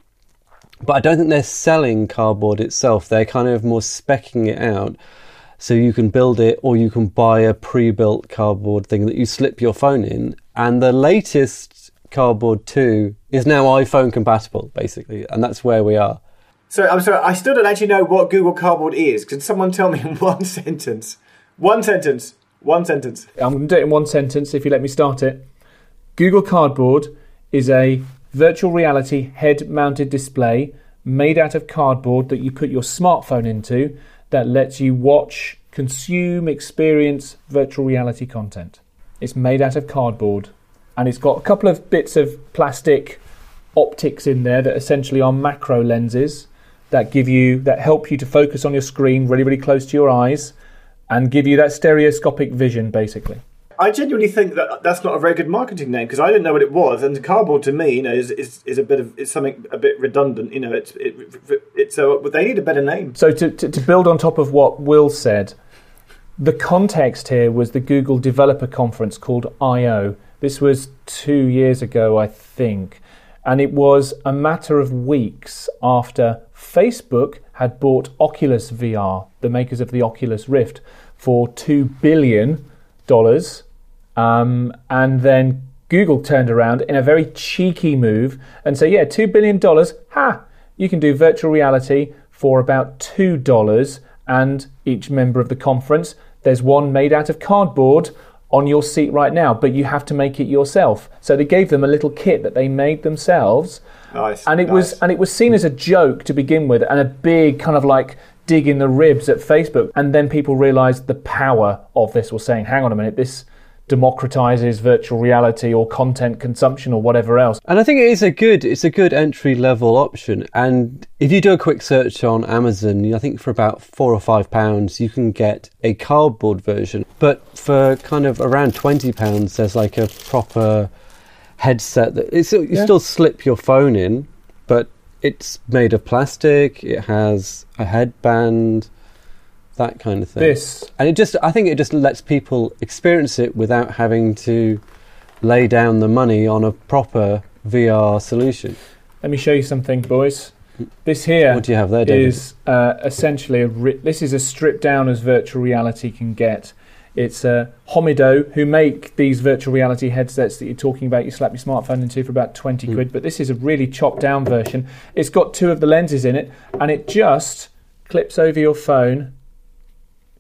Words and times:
but 0.85 0.97
I 0.97 1.01
don't 1.01 1.17
think 1.17 1.31
they're 1.31 1.43
selling 1.43 2.09
cardboard 2.09 2.61
itself. 2.61 3.09
They're 3.09 3.25
kind 3.25 3.49
of 3.49 3.65
more 3.65 3.81
specking 3.81 4.49
it 4.49 4.61
out. 4.61 4.97
So 5.59 5.75
you 5.75 5.93
can 5.93 6.09
build 6.11 6.41
it 6.41 6.59
or 6.63 6.77
you 6.77 6.91
can 6.91 7.07
buy 7.07 7.41
a 7.41 7.55
pre 7.55 7.93
built 7.93 8.29
cardboard 8.29 8.87
thing 8.87 9.07
that 9.07 9.15
you 9.15 9.27
slip 9.27 9.61
your 9.61 9.75
phone 9.75 10.05
in. 10.05 10.35
And 10.55 10.83
the 10.83 10.93
latest 10.93 11.91
Cardboard 12.11 12.67
2 12.67 13.17
is 13.31 13.47
now 13.47 13.65
iPhone 13.65 14.13
compatible, 14.13 14.71
basically. 14.75 15.27
And 15.31 15.43
that's 15.43 15.65
where 15.65 15.83
we 15.83 15.97
are. 15.97 16.21
So 16.69 16.87
I'm 16.89 17.01
sorry, 17.01 17.19
I 17.19 17.33
still 17.35 17.55
don't 17.55 17.67
actually 17.67 17.89
know 17.89 18.05
what 18.05 18.31
Google 18.31 18.53
Cardboard 18.53 18.95
is. 18.95 19.25
Can 19.25 19.41
someone 19.41 19.73
tell 19.73 19.91
me 19.91 20.01
in 20.01 20.17
one 20.19 20.45
sentence? 20.45 21.17
One 21.57 21.83
sentence. 21.83 22.35
One 22.61 22.85
sentence. 22.85 23.27
I'm 23.37 23.53
going 23.53 23.69
to 23.69 23.75
do 23.75 23.81
it 23.81 23.85
in 23.85 23.91
one 23.91 24.07
sentence 24.07 24.55
if 24.55 24.65
you 24.65 24.71
let 24.71 24.83
me 24.83 24.89
start 24.89 25.23
it. 25.23 25.47
Google 26.17 26.43
Cardboard 26.43 27.09
is 27.51 27.69
a 27.69 28.03
virtual 28.33 28.73
reality 28.73 29.33
head 29.35 29.69
mounted 29.69 30.09
display 30.11 30.75
made 31.05 31.39
out 31.39 31.55
of 31.55 31.67
cardboard 31.67 32.29
that 32.29 32.39
you 32.39 32.51
put 32.53 32.71
your 32.71 32.83
smartphone 32.83 33.47
into 33.47 33.99
that 34.31 34.47
lets 34.47 34.81
you 34.81 34.95
watch, 34.95 35.59
consume, 35.71 36.49
experience 36.49 37.37
virtual 37.49 37.85
reality 37.85 38.25
content. 38.25 38.81
It's 39.23 39.37
made 39.37 39.63
out 39.63 39.77
of 39.77 39.87
cardboard 39.87 40.49
and 40.97 41.09
it's 41.09 41.19
got 41.19 41.39
a 41.39 41.41
couple 41.41 41.69
of 41.69 41.89
bits 41.91 42.17
of 42.17 42.53
plastic 42.53 43.21
optics 43.77 44.27
in 44.27 44.43
there 44.43 44.63
that 44.63 44.77
essentially 44.77 45.21
are 45.21 45.33
macro 45.33 45.83
lenses 45.83 46.49
that 46.91 47.11
give 47.11 47.29
you 47.29 47.59
that 47.61 47.79
help 47.79 48.11
you 48.11 48.17
to 48.19 48.27
focus 48.27 48.65
on 48.65 48.73
your 48.73 48.83
screen 48.83 49.29
really 49.29 49.45
really 49.45 49.63
close 49.63 49.87
to 49.87 49.97
your 49.97 50.11
eyes 50.11 50.53
and 51.09 51.31
give 51.31 51.47
you 51.47 51.57
that 51.57 51.73
stereoscopic 51.73 52.53
vision 52.53 52.91
basically. 52.91 53.41
I 53.79 53.91
genuinely 53.91 54.29
think 54.29 54.55
that 54.55 54.83
that's 54.83 55.03
not 55.03 55.15
a 55.17 55.19
very 55.19 55.35
good 55.35 55.49
marketing 55.49 55.91
name 55.91 56.07
because 56.07 56.21
I 56.21 56.29
didn't 56.29 56.43
know 56.43 56.53
what 56.53 56.63
it 56.63 56.71
was, 56.71 57.03
and 57.03 57.23
cardboard 57.25 57.63
to 57.65 57.73
me, 57.73 57.91
you 57.91 58.03
know, 58.03 58.13
is, 58.13 58.31
is, 58.31 58.63
is 58.65 58.79
a 58.79 58.83
bit 58.83 59.01
of 59.01 59.19
it's 59.19 59.33
something 59.33 59.67
a 59.73 59.79
bit 59.79 59.99
redundant. 59.99 60.53
You 60.53 60.61
know, 60.61 60.73
it's 60.73 60.93
it, 60.93 61.17
it's 61.75 61.97
so 61.97 62.19
they 62.33 62.45
need 62.45 62.59
a 62.59 62.63
better 62.63 62.83
name. 62.83 63.15
So 63.15 63.33
to, 63.33 63.51
to, 63.51 63.69
to 63.69 63.81
build 63.81 64.07
on 64.07 64.19
top 64.19 64.39
of 64.39 64.53
what 64.53 64.81
Will 64.81 65.11
said, 65.11 65.55
the 66.39 66.53
context 66.53 67.29
here 67.29 67.51
was 67.51 67.73
the 67.73 67.81
Google 67.81 68.19
Developer 68.19 68.67
Conference 68.67 69.19
called 69.19 69.53
I/O. 69.61 70.17
This 70.41 70.61
was 70.61 70.89
two 71.07 71.45
years 71.45 71.83
ago, 71.83 72.19
I 72.19 72.27
think, 72.27 73.01
and 73.45 73.61
it 73.61 73.73
was 73.73 74.15
a 74.25 74.33
matter 74.33 74.81
of 74.81 74.93
weeks 74.93 75.69
after 75.83 76.41
Facebook 76.57 77.39
had 77.55 77.79
bought 77.79 78.09
Oculus 78.19 78.71
VR, 78.71 79.27
the 79.41 79.51
makers 79.51 79.81
of 79.81 79.91
the 79.91 80.03
Oculus 80.03 80.49
Rift, 80.49 80.81
for 81.17 81.49
two 81.49 81.85
billion 81.85 82.65
dollars, 83.07 83.65
um, 84.17 84.73
and 84.89 85.21
then 85.21 85.69
Google 85.89 86.23
turned 86.23 86.51
around 86.51 86.81
in 86.83 86.97
a 86.97 87.03
very 87.03 87.27
cheeky 87.27 87.95
move 87.95 88.39
and 88.65 88.77
said, 88.79 88.91
"Yeah, 88.91 89.05
two 89.05 89.27
billion 89.27 89.59
dollars, 89.59 89.95
ha! 90.11 90.45
You 90.79 90.89
can 90.89 90.99
do 90.99 91.15
virtual 91.15 91.51
reality 91.51 92.15
for 92.31 92.59
about 92.59 92.99
two 92.99 93.37
dollars." 93.37 94.01
And 94.27 94.67
each 94.85 95.11
member 95.11 95.41
of 95.41 95.49
the 95.49 95.57
conference, 95.57 96.15
there's 96.43 96.63
one 96.63 96.93
made 96.93 97.13
out 97.13 97.29
of 97.29 97.39
cardboard 97.39 98.11
on 98.51 98.67
your 98.67 98.83
seat 98.83 99.11
right 99.13 99.33
now, 99.33 99.55
but 99.55 99.73
you 99.73 99.85
have 99.85 100.05
to 100.05 100.15
make 100.15 100.39
it 100.39 100.45
yourself. 100.45 101.09
So 101.21 101.37
they 101.37 101.45
gave 101.45 101.71
them 101.71 101.83
a 101.83 101.87
little 101.87 102.11
kit 102.11 102.43
that 102.43 102.55
they 102.55 102.69
made 102.69 103.03
themselves, 103.03 103.81
Nice. 104.13 104.47
and 104.47 104.61
it 104.61 104.67
nice. 104.67 104.73
was 104.73 104.93
and 105.01 105.11
it 105.11 105.19
was 105.19 105.33
seen 105.33 105.55
as 105.55 105.65
a 105.65 105.71
joke 105.71 106.23
to 106.25 106.35
begin 106.35 106.69
with, 106.69 106.83
and 106.83 107.01
a 107.01 107.05
big 107.05 107.59
kind 107.59 107.77
of 107.77 107.85
like 107.85 108.19
dig 108.47 108.69
in 108.69 108.79
the 108.79 108.89
ribs 108.89 109.29
at 109.31 109.39
Facebook. 109.39 109.91
And 109.97 110.15
then 110.15 110.29
people 110.29 110.55
realised 110.55 111.07
the 111.07 111.15
power 111.15 111.81
of 111.97 112.13
this. 112.13 112.31
Was 112.31 112.45
saying, 112.45 112.67
hang 112.67 112.85
on 112.85 112.93
a 112.93 112.97
minute, 112.97 113.17
this 113.17 113.47
democratizes 113.93 114.81
virtual 114.81 115.19
reality 115.19 115.73
or 115.75 115.87
content 115.87 116.41
consumption 116.41 116.93
or 116.93 117.01
whatever 117.03 117.39
else. 117.39 117.61
And 117.67 117.79
I 117.79 117.85
think 117.85 118.01
it 118.01 118.09
is 118.09 118.23
a 118.23 118.31
good 118.31 118.65
it's 118.65 118.85
a 118.85 118.91
good 118.91 119.13
entry 119.13 119.55
level 119.55 119.97
option. 119.97 120.47
And 120.55 121.07
if 121.21 121.31
you 121.33 121.41
do 121.41 121.53
a 121.53 121.59
quick 121.59 121.83
search 121.83 122.25
on 122.25 122.45
Amazon, 122.45 123.15
I 123.15 123.19
think 123.19 123.41
for 123.41 123.51
about 123.51 123.83
four 123.83 124.13
or 124.15 124.21
five 124.21 124.51
pounds 124.51 125.01
you 125.01 125.11
can 125.11 125.33
get 125.33 125.71
a 125.83 125.95
cardboard 125.95 126.61
version. 126.63 127.05
But 127.19 127.37
for 127.57 127.97
kind 127.97 128.27
of 128.27 128.41
around 128.41 128.75
twenty 128.75 129.13
pounds 129.13 129.57
there's 129.57 129.77
like 129.77 129.99
a 129.99 130.09
proper 130.29 130.89
headset 131.59 132.15
that 132.17 132.29
it's 132.33 132.53
you 132.53 132.67
Yeah. 132.71 132.85
still 132.85 133.01
slip 133.01 133.45
your 133.45 133.57
phone 133.57 133.95
in, 133.95 134.27
but 134.67 134.89
it's 135.21 135.61
made 135.69 135.93
of 135.93 136.05
plastic, 136.05 136.83
it 136.83 137.05
has 137.05 137.65
a 137.79 137.85
headband, 137.85 138.89
that 139.77 139.99
kind 139.99 140.23
of 140.23 140.29
thing. 140.31 140.43
This 140.43 140.85
And 140.99 141.09
it 141.09 141.17
just, 141.17 141.37
I 141.43 141.51
think 141.53 141.69
it 141.69 141.77
just 141.79 141.93
lets 141.93 142.21
people 142.21 142.73
experience 142.81 143.39
it 143.39 143.57
without 143.57 143.93
having 143.93 144.35
to 144.37 144.81
lay 145.41 145.67
down 145.67 146.01
the 146.01 146.09
money 146.09 146.47
on 146.47 146.63
a 146.65 146.73
proper 146.73 147.43
VR 147.67 148.21
solution. 148.21 148.77
Let 149.23 149.31
me 149.31 149.37
show 149.37 149.53
you 149.53 149.63
something, 149.63 150.03
boys. 150.03 150.53
This 151.05 151.25
here 151.25 151.55
What 151.55 151.65
do 151.65 151.73
you 151.73 151.79
have 151.79 151.91
there, 151.91 152.05
David? 152.05 152.29
is 152.29 152.55
uh, 152.67 152.95
essentially 153.05 153.61
a 153.63 153.69
ri- 153.69 153.99
this 153.99 154.23
is 154.23 154.33
as 154.35 154.47
stripped 154.47 154.81
down 154.83 155.09
as 155.09 155.21
virtual 155.21 155.63
reality 155.63 156.11
can 156.11 156.35
get. 156.35 156.73
It's 157.15 157.45
uh, 157.45 157.67
Homido 157.91 158.51
who 158.55 158.65
make 158.65 159.17
these 159.17 159.41
virtual 159.41 159.75
reality 159.75 160.09
headsets 160.09 160.57
that 160.57 160.65
you're 160.65 160.75
talking 160.75 161.07
about. 161.07 161.27
You 161.27 161.31
slap 161.31 161.53
your 161.53 161.59
smartphone 161.59 162.03
into 162.03 162.25
for 162.25 162.31
about 162.31 162.55
twenty 162.55 162.87
Mm. 162.89 162.95
quid, 162.95 163.13
but 163.13 163.23
this 163.23 163.39
is 163.39 163.51
a 163.51 163.55
really 163.55 163.87
chopped 163.87 164.21
down 164.21 164.47
version. 164.47 164.87
It's 165.15 165.29
got 165.29 165.53
two 165.53 165.71
of 165.71 165.81
the 165.81 165.87
lenses 165.87 166.25
in 166.25 166.37
it, 166.37 166.51
and 166.81 166.91
it 166.91 167.07
just 167.07 167.69
clips 168.09 168.39
over 168.39 168.59
your 168.59 168.75
phone 168.75 169.35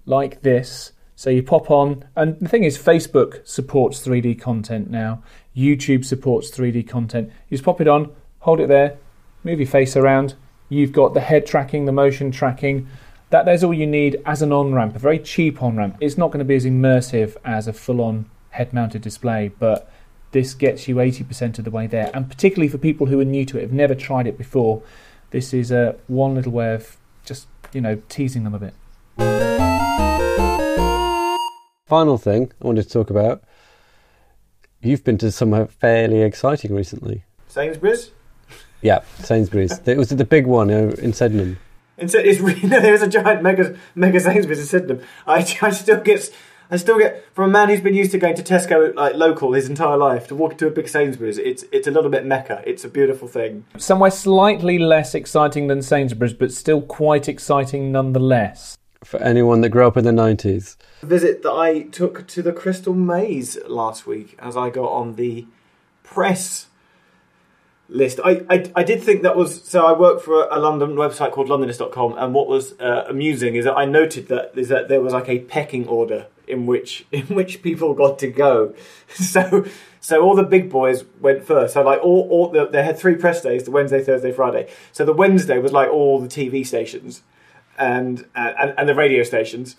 like 0.06 0.42
this. 0.42 0.92
So 1.14 1.30
you 1.30 1.42
pop 1.42 1.70
on, 1.70 2.04
and 2.16 2.38
the 2.40 2.48
thing 2.48 2.64
is, 2.64 2.76
Facebook 2.78 3.46
supports 3.46 4.04
3D 4.04 4.40
content 4.40 4.90
now. 4.90 5.22
YouTube 5.56 6.04
supports 6.04 6.50
3D 6.50 6.88
content. 6.88 7.30
You 7.48 7.56
just 7.56 7.64
pop 7.64 7.80
it 7.80 7.88
on, 7.88 8.12
hold 8.40 8.60
it 8.60 8.68
there, 8.68 8.96
move 9.44 9.60
your 9.60 9.68
face 9.68 9.96
around. 9.96 10.34
You've 10.68 10.92
got 10.92 11.14
the 11.14 11.20
head 11.20 11.46
tracking, 11.46 11.84
the 11.84 11.92
motion 11.92 12.30
tracking. 12.30 12.88
That 13.30 13.44
there's 13.44 13.62
all 13.62 13.74
you 13.74 13.86
need 13.86 14.20
as 14.26 14.42
an 14.42 14.52
on 14.52 14.74
ramp, 14.74 14.96
a 14.96 14.98
very 14.98 15.18
cheap 15.18 15.62
on 15.62 15.76
ramp. 15.76 15.96
It's 16.00 16.18
not 16.18 16.28
going 16.28 16.40
to 16.40 16.44
be 16.44 16.56
as 16.56 16.64
immersive 16.64 17.36
as 17.44 17.68
a 17.68 17.72
full 17.72 18.00
on 18.00 18.28
head 18.50 18.72
mounted 18.72 19.02
display, 19.02 19.48
but 19.58 19.90
this 20.32 20.54
gets 20.54 20.88
you 20.88 20.96
80% 20.96 21.58
of 21.58 21.64
the 21.64 21.70
way 21.70 21.86
there. 21.86 22.10
And 22.12 22.28
particularly 22.28 22.68
for 22.68 22.78
people 22.78 23.06
who 23.06 23.20
are 23.20 23.24
new 23.24 23.44
to 23.46 23.58
it, 23.58 23.62
have 23.62 23.72
never 23.72 23.94
tried 23.94 24.26
it 24.26 24.36
before, 24.36 24.82
this 25.30 25.54
is 25.54 25.70
uh, 25.72 25.94
one 26.08 26.34
little 26.34 26.52
way 26.52 26.74
of 26.74 26.96
just 27.24 27.46
you 27.72 27.80
know 27.80 28.00
teasing 28.08 28.44
them 28.44 28.54
a 28.54 28.58
bit. 28.58 29.61
Final 31.92 32.16
thing 32.16 32.50
I 32.62 32.66
wanted 32.66 32.84
to 32.84 32.88
talk 32.88 33.10
about. 33.10 33.44
You've 34.80 35.04
been 35.04 35.18
to 35.18 35.30
somewhere 35.30 35.66
fairly 35.66 36.22
exciting 36.22 36.74
recently. 36.74 37.24
Sainsbury's. 37.48 38.12
Yeah, 38.80 39.00
Sainsbury's. 39.18 39.78
it 39.84 39.98
was 39.98 40.08
the 40.08 40.24
big 40.24 40.46
one 40.46 40.70
uh, 40.70 40.94
in 41.02 41.12
Sydenham. 41.12 41.58
And 41.98 42.10
it's 42.14 42.40
really, 42.40 42.62
no, 42.66 42.80
there's 42.80 43.02
a 43.02 43.08
giant 43.08 43.42
mega 43.42 43.76
mega 43.94 44.20
Sainsbury's 44.20 44.60
in 44.60 44.64
Sydenham. 44.64 45.06
I, 45.26 45.46
I 45.60 45.68
still 45.68 46.00
get 46.00 46.34
I 46.70 46.76
still 46.76 46.98
get 46.98 47.26
from 47.34 47.50
a 47.50 47.52
man 47.52 47.68
who's 47.68 47.82
been 47.82 47.94
used 47.94 48.12
to 48.12 48.18
going 48.18 48.36
to 48.36 48.42
Tesco 48.42 48.94
like 48.94 49.14
local 49.14 49.52
his 49.52 49.68
entire 49.68 49.98
life 49.98 50.28
to 50.28 50.34
walk 50.34 50.52
into 50.52 50.68
a 50.68 50.70
big 50.70 50.88
Sainsbury's. 50.88 51.36
It's 51.36 51.66
it's 51.72 51.86
a 51.86 51.90
little 51.90 52.10
bit 52.10 52.24
mecca. 52.24 52.62
It's 52.64 52.86
a 52.86 52.88
beautiful 52.88 53.28
thing. 53.28 53.66
Somewhere 53.76 54.10
slightly 54.10 54.78
less 54.78 55.14
exciting 55.14 55.66
than 55.66 55.82
Sainsbury's, 55.82 56.32
but 56.32 56.52
still 56.52 56.80
quite 56.80 57.28
exciting 57.28 57.92
nonetheless. 57.92 58.78
For 59.04 59.20
anyone 59.20 59.60
that 59.62 59.70
grew 59.70 59.86
up 59.86 59.96
in 59.96 60.04
the 60.04 60.12
90s. 60.12 60.76
Visit 61.02 61.42
that 61.42 61.52
I 61.52 61.82
took 61.82 62.26
to 62.28 62.42
the 62.42 62.52
Crystal 62.52 62.94
Maze 62.94 63.58
last 63.66 64.06
week 64.06 64.36
as 64.38 64.56
I 64.56 64.70
got 64.70 64.90
on 64.90 65.16
the 65.16 65.46
press 66.04 66.68
list. 67.88 68.20
I, 68.24 68.44
I, 68.48 68.70
I 68.74 68.82
did 68.82 69.02
think 69.02 69.22
that 69.22 69.36
was 69.36 69.62
so. 69.62 69.86
I 69.86 69.92
work 69.92 70.20
for 70.20 70.44
a, 70.44 70.58
a 70.58 70.60
London 70.60 70.94
website 70.94 71.32
called 71.32 71.48
Londonist.com, 71.48 72.16
and 72.16 72.34
what 72.34 72.48
was 72.48 72.78
uh, 72.80 73.04
amusing 73.08 73.54
is 73.54 73.64
that 73.64 73.76
I 73.76 73.84
noted 73.84 74.28
that 74.28 74.52
is 74.56 74.68
that 74.68 74.88
there 74.88 75.00
was 75.00 75.12
like 75.12 75.28
a 75.28 75.40
pecking 75.40 75.86
order 75.86 76.26
in 76.46 76.66
which 76.66 77.06
in 77.12 77.26
which 77.26 77.62
people 77.62 77.94
got 77.94 78.18
to 78.20 78.28
go. 78.28 78.74
So 79.14 79.66
so 80.00 80.22
all 80.22 80.34
the 80.34 80.42
big 80.42 80.70
boys 80.70 81.04
went 81.20 81.44
first. 81.44 81.74
So 81.74 81.82
like 81.82 82.00
all, 82.02 82.26
all 82.30 82.48
the, 82.48 82.66
they 82.66 82.82
had 82.82 82.98
three 82.98 83.14
press 83.14 83.42
days: 83.42 83.64
the 83.64 83.70
Wednesday, 83.70 84.02
Thursday, 84.02 84.32
Friday. 84.32 84.70
So 84.90 85.04
the 85.04 85.12
Wednesday 85.12 85.58
was 85.58 85.72
like 85.72 85.90
all 85.90 86.18
the 86.18 86.28
TV 86.28 86.66
stations 86.66 87.22
and 87.78 88.26
uh, 88.34 88.52
and, 88.58 88.74
and 88.76 88.88
the 88.88 88.94
radio 88.94 89.22
stations 89.22 89.76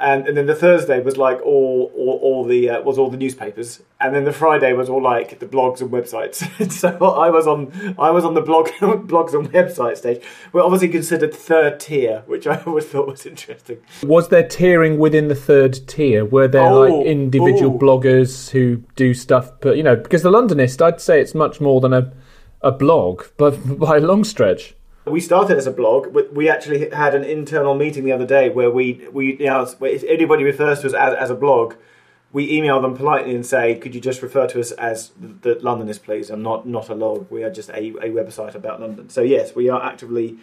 and, 0.00 0.26
and 0.26 0.36
then 0.36 0.46
the 0.46 0.54
Thursday 0.54 1.00
was 1.00 1.16
like 1.16 1.40
all 1.42 1.92
all, 1.96 2.18
all 2.22 2.44
the 2.44 2.68
uh, 2.68 2.82
was 2.82 2.98
all 2.98 3.10
the 3.10 3.16
newspapers, 3.16 3.80
and 4.00 4.14
then 4.14 4.24
the 4.24 4.32
Friday 4.32 4.72
was 4.72 4.88
all 4.88 5.00
like 5.00 5.38
the 5.38 5.46
blogs 5.46 5.80
and 5.80 5.90
websites. 5.90 6.72
so 6.72 6.88
I 6.88 7.30
was 7.30 7.46
on 7.46 7.94
I 7.98 8.10
was 8.10 8.24
on 8.24 8.34
the 8.34 8.40
blog 8.40 8.68
blogs 8.80 9.34
and 9.34 9.50
website 9.52 9.96
stage. 9.96 10.22
We're 10.52 10.62
obviously 10.62 10.88
considered 10.88 11.32
third 11.32 11.78
tier, 11.78 12.24
which 12.26 12.46
I 12.46 12.60
always 12.64 12.86
thought 12.86 13.06
was 13.06 13.24
interesting. 13.24 13.78
Was 14.02 14.28
there 14.28 14.42
tiering 14.42 14.98
within 14.98 15.28
the 15.28 15.36
third 15.36 15.86
tier? 15.86 16.24
Were 16.24 16.48
there 16.48 16.62
Oh, 16.62 16.80
like 16.80 17.06
individual 17.06 17.76
ooh. 17.76 17.78
bloggers 17.78 18.50
who 18.50 18.78
do 18.96 19.14
stuff? 19.14 19.52
But 19.60 19.76
you 19.76 19.84
know, 19.84 19.94
because 19.94 20.22
the 20.22 20.30
Londonist, 20.30 20.82
I'd 20.82 21.00
say 21.00 21.20
it's 21.20 21.34
much 21.34 21.60
more 21.60 21.80
than 21.80 21.92
a 21.92 22.12
a 22.62 22.72
blog, 22.72 23.26
but 23.36 23.78
by 23.78 23.98
a 23.98 24.00
long 24.00 24.24
stretch. 24.24 24.74
We 25.06 25.20
started 25.20 25.58
as 25.58 25.66
a 25.66 25.70
blog, 25.70 26.14
but 26.14 26.32
we 26.32 26.48
actually 26.48 26.88
had 26.90 27.14
an 27.14 27.24
internal 27.24 27.74
meeting 27.74 28.04
the 28.04 28.12
other 28.12 28.26
day 28.26 28.48
where 28.48 28.70
we 28.70 29.06
we 29.12 29.36
you 29.36 29.46
know, 29.46 29.62
if 29.62 30.02
anybody 30.04 30.44
refers 30.44 30.80
to 30.80 30.86
us 30.86 30.94
as, 30.94 31.14
as 31.14 31.30
a 31.30 31.34
blog, 31.34 31.74
we 32.32 32.50
email 32.50 32.80
them 32.80 32.96
politely 32.96 33.34
and 33.34 33.44
say, 33.44 33.74
could 33.74 33.94
you 33.94 34.00
just 34.00 34.22
refer 34.22 34.46
to 34.46 34.60
us 34.60 34.72
as 34.72 35.12
the, 35.20 35.56
Londonist, 35.56 36.02
please, 36.04 36.30
and 36.30 36.42
not 36.42 36.66
not 36.66 36.88
a 36.88 36.94
log. 36.94 37.30
We 37.30 37.44
are 37.44 37.50
just 37.50 37.68
a, 37.68 37.78
a 37.78 38.08
website 38.10 38.54
about 38.54 38.80
London. 38.80 39.10
So 39.10 39.20
yes, 39.20 39.54
we 39.54 39.68
are 39.68 39.82
actively. 39.82 40.38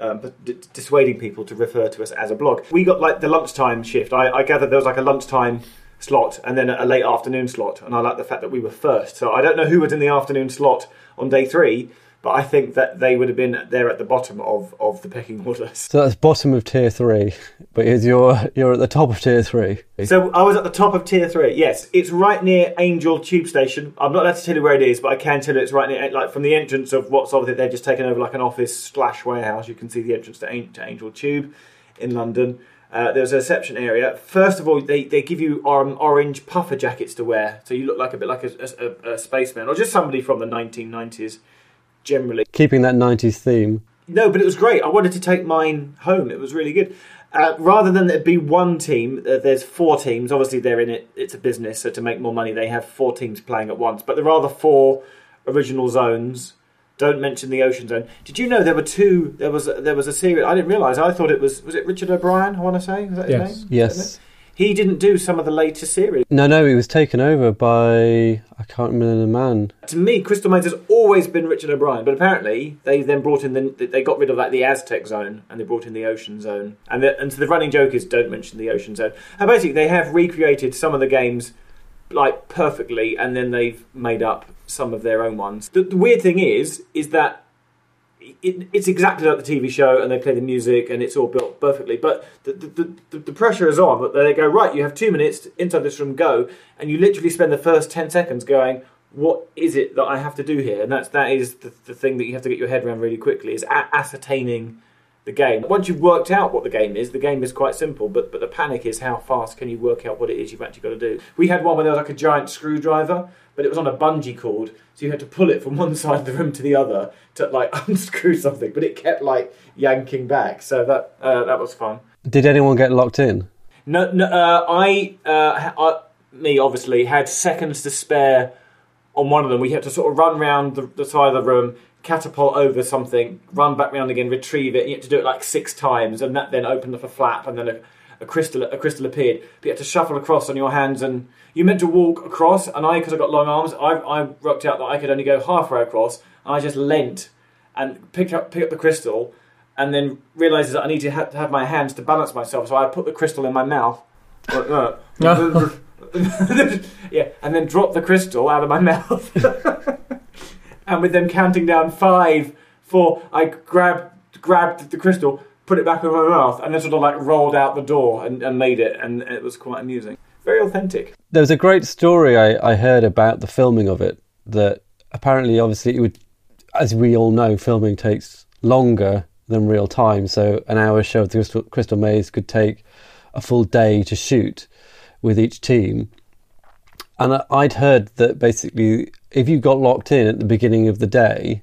Um, 0.00 0.32
d- 0.42 0.56
dissuading 0.72 1.18
people 1.20 1.44
to 1.44 1.54
refer 1.54 1.86
to 1.86 2.02
us 2.02 2.10
as 2.12 2.30
a 2.30 2.34
blog. 2.34 2.64
We 2.72 2.82
got 2.82 2.98
like 2.98 3.20
the 3.20 3.28
lunchtime 3.28 3.82
shift. 3.82 4.12
I, 4.12 4.30
I 4.30 4.42
gather 4.42 4.66
there 4.66 4.78
was 4.78 4.86
like 4.86 4.96
a 4.96 5.02
lunchtime 5.02 5.60
slot 6.00 6.40
and 6.44 6.56
then 6.56 6.70
a 6.70 6.84
late 6.86 7.04
afternoon 7.04 7.46
slot, 7.46 7.82
and 7.82 7.94
I 7.94 8.00
like 8.00 8.16
the 8.16 8.24
fact 8.24 8.40
that 8.40 8.50
we 8.50 8.58
were 8.58 8.70
first. 8.70 9.16
So 9.16 9.32
I 9.32 9.42
don't 9.42 9.56
know 9.56 9.66
who 9.66 9.80
was 9.80 9.92
in 9.92 10.00
the 10.00 10.08
afternoon 10.08 10.48
slot 10.48 10.88
on 11.18 11.28
day 11.28 11.44
three, 11.44 11.90
but 12.22 12.30
I 12.30 12.42
think 12.42 12.74
that 12.74 13.00
they 13.00 13.16
would 13.16 13.28
have 13.28 13.36
been 13.36 13.66
there 13.68 13.90
at 13.90 13.98
the 13.98 14.04
bottom 14.04 14.40
of, 14.40 14.74
of 14.78 15.02
the 15.02 15.08
pecking 15.08 15.44
order. 15.44 15.70
So 15.82 16.02
that's 16.02 16.14
bottom 16.14 16.54
of 16.54 16.64
tier 16.64 16.90
three, 16.90 17.34
but 17.74 17.86
is 17.86 18.04
you're 18.04 18.50
you're 18.54 18.72
at 18.72 18.78
the 18.78 18.86
top 18.86 19.10
of 19.10 19.20
tier 19.20 19.42
three. 19.42 19.80
So 20.04 20.30
I 20.30 20.42
was 20.42 20.56
at 20.56 20.64
the 20.64 20.70
top 20.70 20.94
of 20.94 21.04
tier 21.04 21.28
three. 21.28 21.54
Yes, 21.54 21.88
it's 21.92 22.10
right 22.10 22.42
near 22.42 22.72
Angel 22.78 23.18
Tube 23.18 23.46
Station. 23.48 23.92
I'm 23.98 24.12
not 24.12 24.24
allowed 24.24 24.36
to 24.36 24.44
tell 24.44 24.54
you 24.54 24.62
where 24.62 24.74
it 24.74 24.82
is, 24.82 25.00
but 25.00 25.12
I 25.12 25.16
can 25.16 25.40
tell 25.40 25.56
you 25.56 25.60
it's 25.60 25.72
right 25.72 25.88
near, 25.88 26.10
like 26.10 26.30
from 26.30 26.42
the 26.42 26.54
entrance 26.54 26.92
of 26.92 27.10
what's 27.10 27.32
obviously 27.32 27.54
they've 27.54 27.70
just 27.70 27.84
taken 27.84 28.06
over 28.06 28.20
like 28.20 28.34
an 28.34 28.40
office 28.40 28.78
slash 28.78 29.24
warehouse. 29.24 29.68
You 29.68 29.74
can 29.74 29.90
see 29.90 30.00
the 30.02 30.14
entrance 30.14 30.38
to, 30.38 30.66
to 30.66 30.88
Angel 30.88 31.10
Tube 31.10 31.52
in 31.98 32.14
London. 32.14 32.60
Uh, 32.92 33.10
there's 33.10 33.32
a 33.32 33.36
reception 33.36 33.76
area. 33.76 34.16
First 34.16 34.60
of 34.60 34.68
all, 34.68 34.80
they, 34.80 35.04
they 35.04 35.22
give 35.22 35.40
you 35.40 35.66
um, 35.66 35.96
orange 35.98 36.46
puffer 36.46 36.76
jackets 36.76 37.14
to 37.14 37.24
wear, 37.24 37.60
so 37.64 37.74
you 37.74 37.86
look 37.86 37.98
like 37.98 38.12
a 38.12 38.18
bit 38.18 38.28
like 38.28 38.44
a, 38.44 38.52
a, 38.78 39.14
a 39.14 39.18
spaceman 39.18 39.68
or 39.68 39.74
just 39.74 39.90
somebody 39.90 40.20
from 40.20 40.38
the 40.38 40.46
1990s. 40.46 41.38
Generally, 42.04 42.44
Keeping 42.52 42.82
that 42.82 42.94
90s 42.94 43.36
theme. 43.38 43.82
no, 44.08 44.30
but 44.30 44.40
it 44.40 44.44
was 44.44 44.56
great. 44.56 44.82
I 44.82 44.88
wanted 44.88 45.12
to 45.12 45.20
take 45.20 45.44
mine 45.44 45.96
home. 46.00 46.30
It 46.30 46.38
was 46.40 46.52
really 46.54 46.72
good. 46.72 46.94
Uh, 47.32 47.54
rather 47.58 47.90
than 47.90 48.08
there 48.08 48.18
be 48.20 48.36
one 48.36 48.76
team, 48.78 49.24
uh, 49.26 49.38
there's 49.38 49.62
four 49.62 49.96
teams. 49.96 50.30
Obviously, 50.30 50.60
they're 50.60 50.80
in 50.80 50.90
it. 50.90 51.08
It's 51.16 51.32
a 51.32 51.38
business, 51.38 51.80
so 51.80 51.88
to 51.90 52.00
make 52.02 52.20
more 52.20 52.34
money, 52.34 52.52
they 52.52 52.66
have 52.68 52.84
four 52.84 53.14
teams 53.16 53.40
playing 53.40 53.70
at 53.70 53.78
once. 53.78 54.02
But 54.02 54.16
there 54.16 54.28
are 54.28 54.42
the 54.42 54.50
four 54.50 55.02
original 55.46 55.88
zones. 55.88 56.54
Don't 56.98 57.20
mention 57.22 57.48
the 57.48 57.62
ocean 57.62 57.88
zone. 57.88 58.06
Did 58.24 58.38
you 58.38 58.46
know 58.46 58.62
there 58.62 58.74
were 58.74 58.82
two? 58.82 59.34
There 59.38 59.50
was 59.50 59.64
there 59.64 59.94
was 59.96 60.06
a 60.06 60.12
series. 60.12 60.44
I 60.44 60.54
didn't 60.54 60.68
realise. 60.68 60.98
I 60.98 61.10
thought 61.10 61.30
it 61.30 61.40
was 61.40 61.62
was 61.62 61.74
it 61.74 61.86
Richard 61.86 62.10
O'Brien. 62.10 62.54
I 62.56 62.60
want 62.60 62.76
to 62.76 62.82
say. 62.82 63.06
Was 63.06 63.16
that 63.16 63.28
his 63.28 63.38
Yes. 63.38 63.56
name? 63.60 63.66
Yes. 63.70 64.20
He 64.54 64.74
didn't 64.74 64.98
do 64.98 65.16
some 65.16 65.38
of 65.38 65.46
the 65.46 65.50
later 65.50 65.86
series. 65.86 66.26
No, 66.28 66.46
no, 66.46 66.66
it 66.66 66.74
was 66.74 66.86
taken 66.86 67.18
over 67.20 67.50
by 67.50 68.42
I 68.62 68.64
can't 68.72 68.92
remember 68.92 69.20
the 69.20 69.26
man. 69.26 69.72
To 69.88 69.96
me, 69.96 70.20
Crystal 70.20 70.48
Maze 70.48 70.64
has 70.64 70.74
always 70.88 71.26
been 71.26 71.48
Richard 71.48 71.70
O'Brien, 71.70 72.04
but 72.04 72.14
apparently 72.14 72.78
they 72.84 73.02
then 73.02 73.20
brought 73.20 73.42
in 73.42 73.54
the 73.54 73.86
they 73.86 74.02
got 74.04 74.20
rid 74.20 74.30
of 74.30 74.36
like 74.36 74.52
the 74.52 74.62
Aztec 74.62 75.08
zone 75.08 75.42
and 75.50 75.58
they 75.58 75.64
brought 75.64 75.84
in 75.84 75.94
the 75.94 76.04
Ocean 76.04 76.40
Zone. 76.40 76.76
And 76.86 77.02
the, 77.02 77.18
and 77.20 77.32
so 77.32 77.40
the 77.40 77.48
running 77.48 77.72
joke 77.72 77.92
is 77.92 78.04
don't 78.04 78.30
mention 78.30 78.58
the 78.58 78.70
Ocean 78.70 78.94
Zone. 78.94 79.12
And 79.40 79.48
basically, 79.48 79.72
they 79.72 79.88
have 79.88 80.14
recreated 80.14 80.76
some 80.76 80.94
of 80.94 81.00
the 81.00 81.08
games 81.08 81.54
like 82.10 82.48
perfectly, 82.48 83.18
and 83.18 83.34
then 83.34 83.50
they've 83.50 83.84
made 83.92 84.22
up 84.22 84.46
some 84.68 84.94
of 84.94 85.02
their 85.02 85.24
own 85.24 85.36
ones. 85.36 85.70
The, 85.70 85.82
the 85.82 85.96
weird 85.96 86.22
thing 86.22 86.38
is, 86.38 86.84
is 86.94 87.08
that 87.08 87.44
it, 88.42 88.68
it's 88.72 88.88
exactly 88.88 89.26
like 89.26 89.44
the 89.44 89.56
TV 89.56 89.70
show, 89.70 90.00
and 90.02 90.10
they 90.10 90.18
play 90.18 90.34
the 90.34 90.40
music, 90.40 90.90
and 90.90 91.02
it's 91.02 91.16
all 91.16 91.26
built 91.26 91.60
perfectly. 91.60 91.96
But 91.96 92.26
the, 92.44 92.52
the, 92.52 92.94
the, 93.10 93.18
the 93.18 93.32
pressure 93.32 93.68
is 93.68 93.78
on. 93.78 94.00
But 94.00 94.14
they 94.14 94.32
go 94.32 94.46
right. 94.46 94.74
You 94.74 94.82
have 94.82 94.94
two 94.94 95.10
minutes 95.10 95.48
inside 95.58 95.80
this 95.80 95.98
room. 96.00 96.14
Go, 96.14 96.48
and 96.78 96.90
you 96.90 96.98
literally 96.98 97.30
spend 97.30 97.52
the 97.52 97.58
first 97.58 97.90
ten 97.90 98.10
seconds 98.10 98.44
going. 98.44 98.82
What 99.10 99.46
is 99.56 99.76
it 99.76 99.94
that 99.96 100.04
I 100.04 100.18
have 100.18 100.34
to 100.36 100.42
do 100.42 100.58
here? 100.58 100.82
And 100.82 100.90
that's 100.90 101.08
that 101.10 101.30
is 101.30 101.56
the, 101.56 101.72
the 101.84 101.94
thing 101.94 102.16
that 102.16 102.24
you 102.24 102.32
have 102.32 102.42
to 102.42 102.48
get 102.48 102.58
your 102.58 102.68
head 102.68 102.84
around 102.84 103.00
really 103.00 103.18
quickly 103.18 103.54
is 103.54 103.64
ascertaining 103.68 104.80
the 105.24 105.32
game. 105.32 105.64
Once 105.68 105.88
you've 105.88 106.00
worked 106.00 106.30
out 106.30 106.52
what 106.52 106.64
the 106.64 106.70
game 106.70 106.96
is, 106.96 107.10
the 107.10 107.18
game 107.18 107.42
is 107.42 107.52
quite 107.52 107.74
simple. 107.74 108.08
But 108.08 108.32
but 108.32 108.40
the 108.40 108.46
panic 108.46 108.84
is 108.84 108.98
how 109.00 109.18
fast 109.18 109.56
can 109.56 109.68
you 109.68 109.78
work 109.78 110.04
out 110.04 110.18
what 110.18 110.30
it 110.30 110.38
is 110.38 110.52
you've 110.52 110.62
actually 110.62 110.82
got 110.82 110.88
to 110.90 110.98
do. 110.98 111.20
We 111.36 111.48
had 111.48 111.64
one 111.64 111.76
where 111.76 111.84
there 111.84 111.92
was 111.92 111.98
like 111.98 112.10
a 112.10 112.14
giant 112.14 112.50
screwdriver, 112.50 113.28
but 113.54 113.64
it 113.64 113.68
was 113.68 113.78
on 113.78 113.86
a 113.86 113.96
bungee 113.96 114.36
cord, 114.36 114.72
so 114.94 115.04
you 115.04 115.10
had 115.10 115.20
to 115.20 115.26
pull 115.26 115.50
it 115.50 115.62
from 115.62 115.76
one 115.84 115.94
side 115.94 116.20
of 116.20 116.26
the 116.26 116.32
room 116.32 116.52
to 116.52 116.62
the 116.62 116.74
other 116.74 117.12
to 117.36 117.46
like 117.46 117.70
unscrew 117.88 118.36
something. 118.36 118.72
But 118.72 118.84
it 118.84 118.96
kept 118.96 119.22
like 119.22 119.54
yanking 119.76 120.26
back, 120.26 120.62
so 120.62 120.84
that 120.84 121.16
uh, 121.20 121.44
that 121.44 121.58
was 121.58 121.74
fun. 121.74 122.00
Did 122.28 122.46
anyone 122.46 122.76
get 122.76 122.92
locked 122.92 123.18
in? 123.18 123.48
No, 123.84 124.10
no 124.12 124.26
uh, 124.26 124.64
I, 124.68 125.16
uh, 125.26 125.72
I, 125.76 126.00
me 126.32 126.58
obviously 126.58 127.04
had 127.04 127.28
seconds 127.28 127.82
to 127.82 127.90
spare 127.90 128.52
on 129.14 129.28
one 129.28 129.44
of 129.44 129.50
them. 129.50 129.60
We 129.60 129.72
had 129.72 129.82
to 129.82 129.90
sort 129.90 130.12
of 130.12 130.18
run 130.18 130.38
round 130.38 130.76
the, 130.76 130.86
the 130.86 131.04
side 131.04 131.34
of 131.34 131.34
the 131.34 131.42
room, 131.42 131.76
catapult 132.02 132.56
over 132.56 132.82
something, 132.82 133.40
run 133.52 133.76
back 133.76 133.92
round 133.92 134.10
again, 134.10 134.28
retrieve 134.28 134.74
it. 134.74 134.80
And 134.80 134.90
you 134.90 134.96
had 134.96 135.02
to 135.02 135.08
do 135.08 135.18
it 135.18 135.24
like 135.24 135.44
six 135.44 135.72
times, 135.74 136.22
and 136.22 136.34
that 136.36 136.50
then 136.50 136.66
opened 136.66 136.94
up 136.94 137.04
a 137.04 137.08
flap, 137.08 137.46
and 137.46 137.56
then 137.58 137.68
a, 137.68 137.80
a 138.20 138.26
crystal 138.26 138.62
a 138.62 138.76
crystal 138.76 139.06
appeared. 139.06 139.40
But 139.60 139.66
you 139.66 139.70
had 139.70 139.78
to 139.78 139.84
shuffle 139.84 140.16
across 140.16 140.48
on 140.48 140.56
your 140.56 140.72
hands, 140.72 141.02
and 141.02 141.28
you 141.54 141.64
meant 141.64 141.80
to 141.80 141.86
walk 141.86 142.24
across. 142.24 142.68
And 142.68 142.84
I, 142.84 142.98
because 142.98 143.12
I 143.12 143.16
got 143.16 143.30
long 143.30 143.48
arms, 143.48 143.72
I, 143.74 143.94
I 143.94 144.22
worked 144.22 144.64
out 144.64 144.78
that 144.78 144.84
I 144.84 144.98
could 144.98 145.10
only 145.10 145.24
go 145.24 145.40
halfway 145.40 145.82
across. 145.82 146.22
And 146.44 146.54
I 146.54 146.60
just 146.60 146.76
leant 146.76 147.30
and 147.74 148.12
picked 148.12 148.32
up 148.32 148.50
pick 148.50 148.64
up 148.64 148.70
the 148.70 148.76
crystal, 148.76 149.34
and 149.76 149.94
then 149.94 150.18
realised 150.34 150.72
that 150.72 150.84
I 150.84 150.88
needed 150.88 151.02
to 151.02 151.10
have, 151.12 151.30
to 151.30 151.36
have 151.36 151.50
my 151.50 151.64
hands 151.64 151.92
to 151.94 152.02
balance 152.02 152.34
myself. 152.34 152.68
So 152.68 152.76
I 152.76 152.86
put 152.88 153.04
the 153.04 153.12
crystal 153.12 153.46
in 153.46 153.52
my 153.52 153.64
mouth. 153.64 154.02
like 154.52 154.68
yeah, 157.10 157.28
and 157.42 157.54
then 157.54 157.66
dropped 157.66 157.94
the 157.94 158.02
crystal 158.02 158.48
out 158.48 158.62
of 158.62 158.68
my 158.68 158.80
mouth. 158.92 159.30
And 160.86 161.02
with 161.02 161.12
them 161.12 161.28
counting 161.28 161.66
down 161.66 161.90
five, 161.90 162.52
four, 162.82 163.22
I 163.32 163.46
grabbed 163.46 164.12
grabbed 164.40 164.90
the 164.90 164.96
crystal, 164.96 165.42
put 165.66 165.78
it 165.78 165.84
back 165.84 166.02
in 166.02 166.10
my 166.10 166.28
mouth, 166.28 166.60
and 166.62 166.74
then 166.74 166.80
sort 166.80 166.94
of 166.94 167.00
like 167.00 167.16
rolled 167.16 167.54
out 167.54 167.74
the 167.74 167.82
door 167.82 168.26
and, 168.26 168.42
and 168.42 168.58
made 168.58 168.80
it, 168.80 168.98
and 169.00 169.22
it 169.22 169.42
was 169.42 169.56
quite 169.56 169.80
amusing. 169.80 170.18
Very 170.44 170.60
authentic. 170.60 171.14
There 171.30 171.42
was 171.42 171.50
a 171.50 171.56
great 171.56 171.84
story 171.86 172.36
I, 172.36 172.72
I 172.72 172.74
heard 172.74 173.04
about 173.04 173.40
the 173.40 173.46
filming 173.46 173.88
of 173.88 174.00
it. 174.00 174.20
That 174.44 174.82
apparently, 175.12 175.60
obviously, 175.60 175.96
it 175.96 176.00
would, 176.00 176.18
as 176.74 176.94
we 176.94 177.16
all 177.16 177.30
know, 177.30 177.56
filming 177.56 177.94
takes 177.94 178.46
longer 178.60 179.26
than 179.46 179.68
real 179.68 179.86
time. 179.86 180.26
So 180.26 180.64
an 180.66 180.78
hour 180.78 181.02
show 181.02 181.22
of 181.22 181.28
the 181.28 181.38
Crystal, 181.38 181.62
Crystal 181.62 181.98
Maze 181.98 182.30
could 182.30 182.48
take 182.48 182.84
a 183.34 183.40
full 183.40 183.64
day 183.64 184.02
to 184.02 184.16
shoot 184.16 184.66
with 185.20 185.38
each 185.38 185.60
team. 185.60 186.10
And 187.22 187.40
I'd 187.50 187.74
heard 187.74 188.08
that 188.16 188.40
basically, 188.40 189.12
if 189.30 189.48
you 189.48 189.60
got 189.60 189.78
locked 189.78 190.10
in 190.10 190.26
at 190.26 190.40
the 190.40 190.44
beginning 190.44 190.88
of 190.88 190.98
the 190.98 191.06
day, 191.06 191.62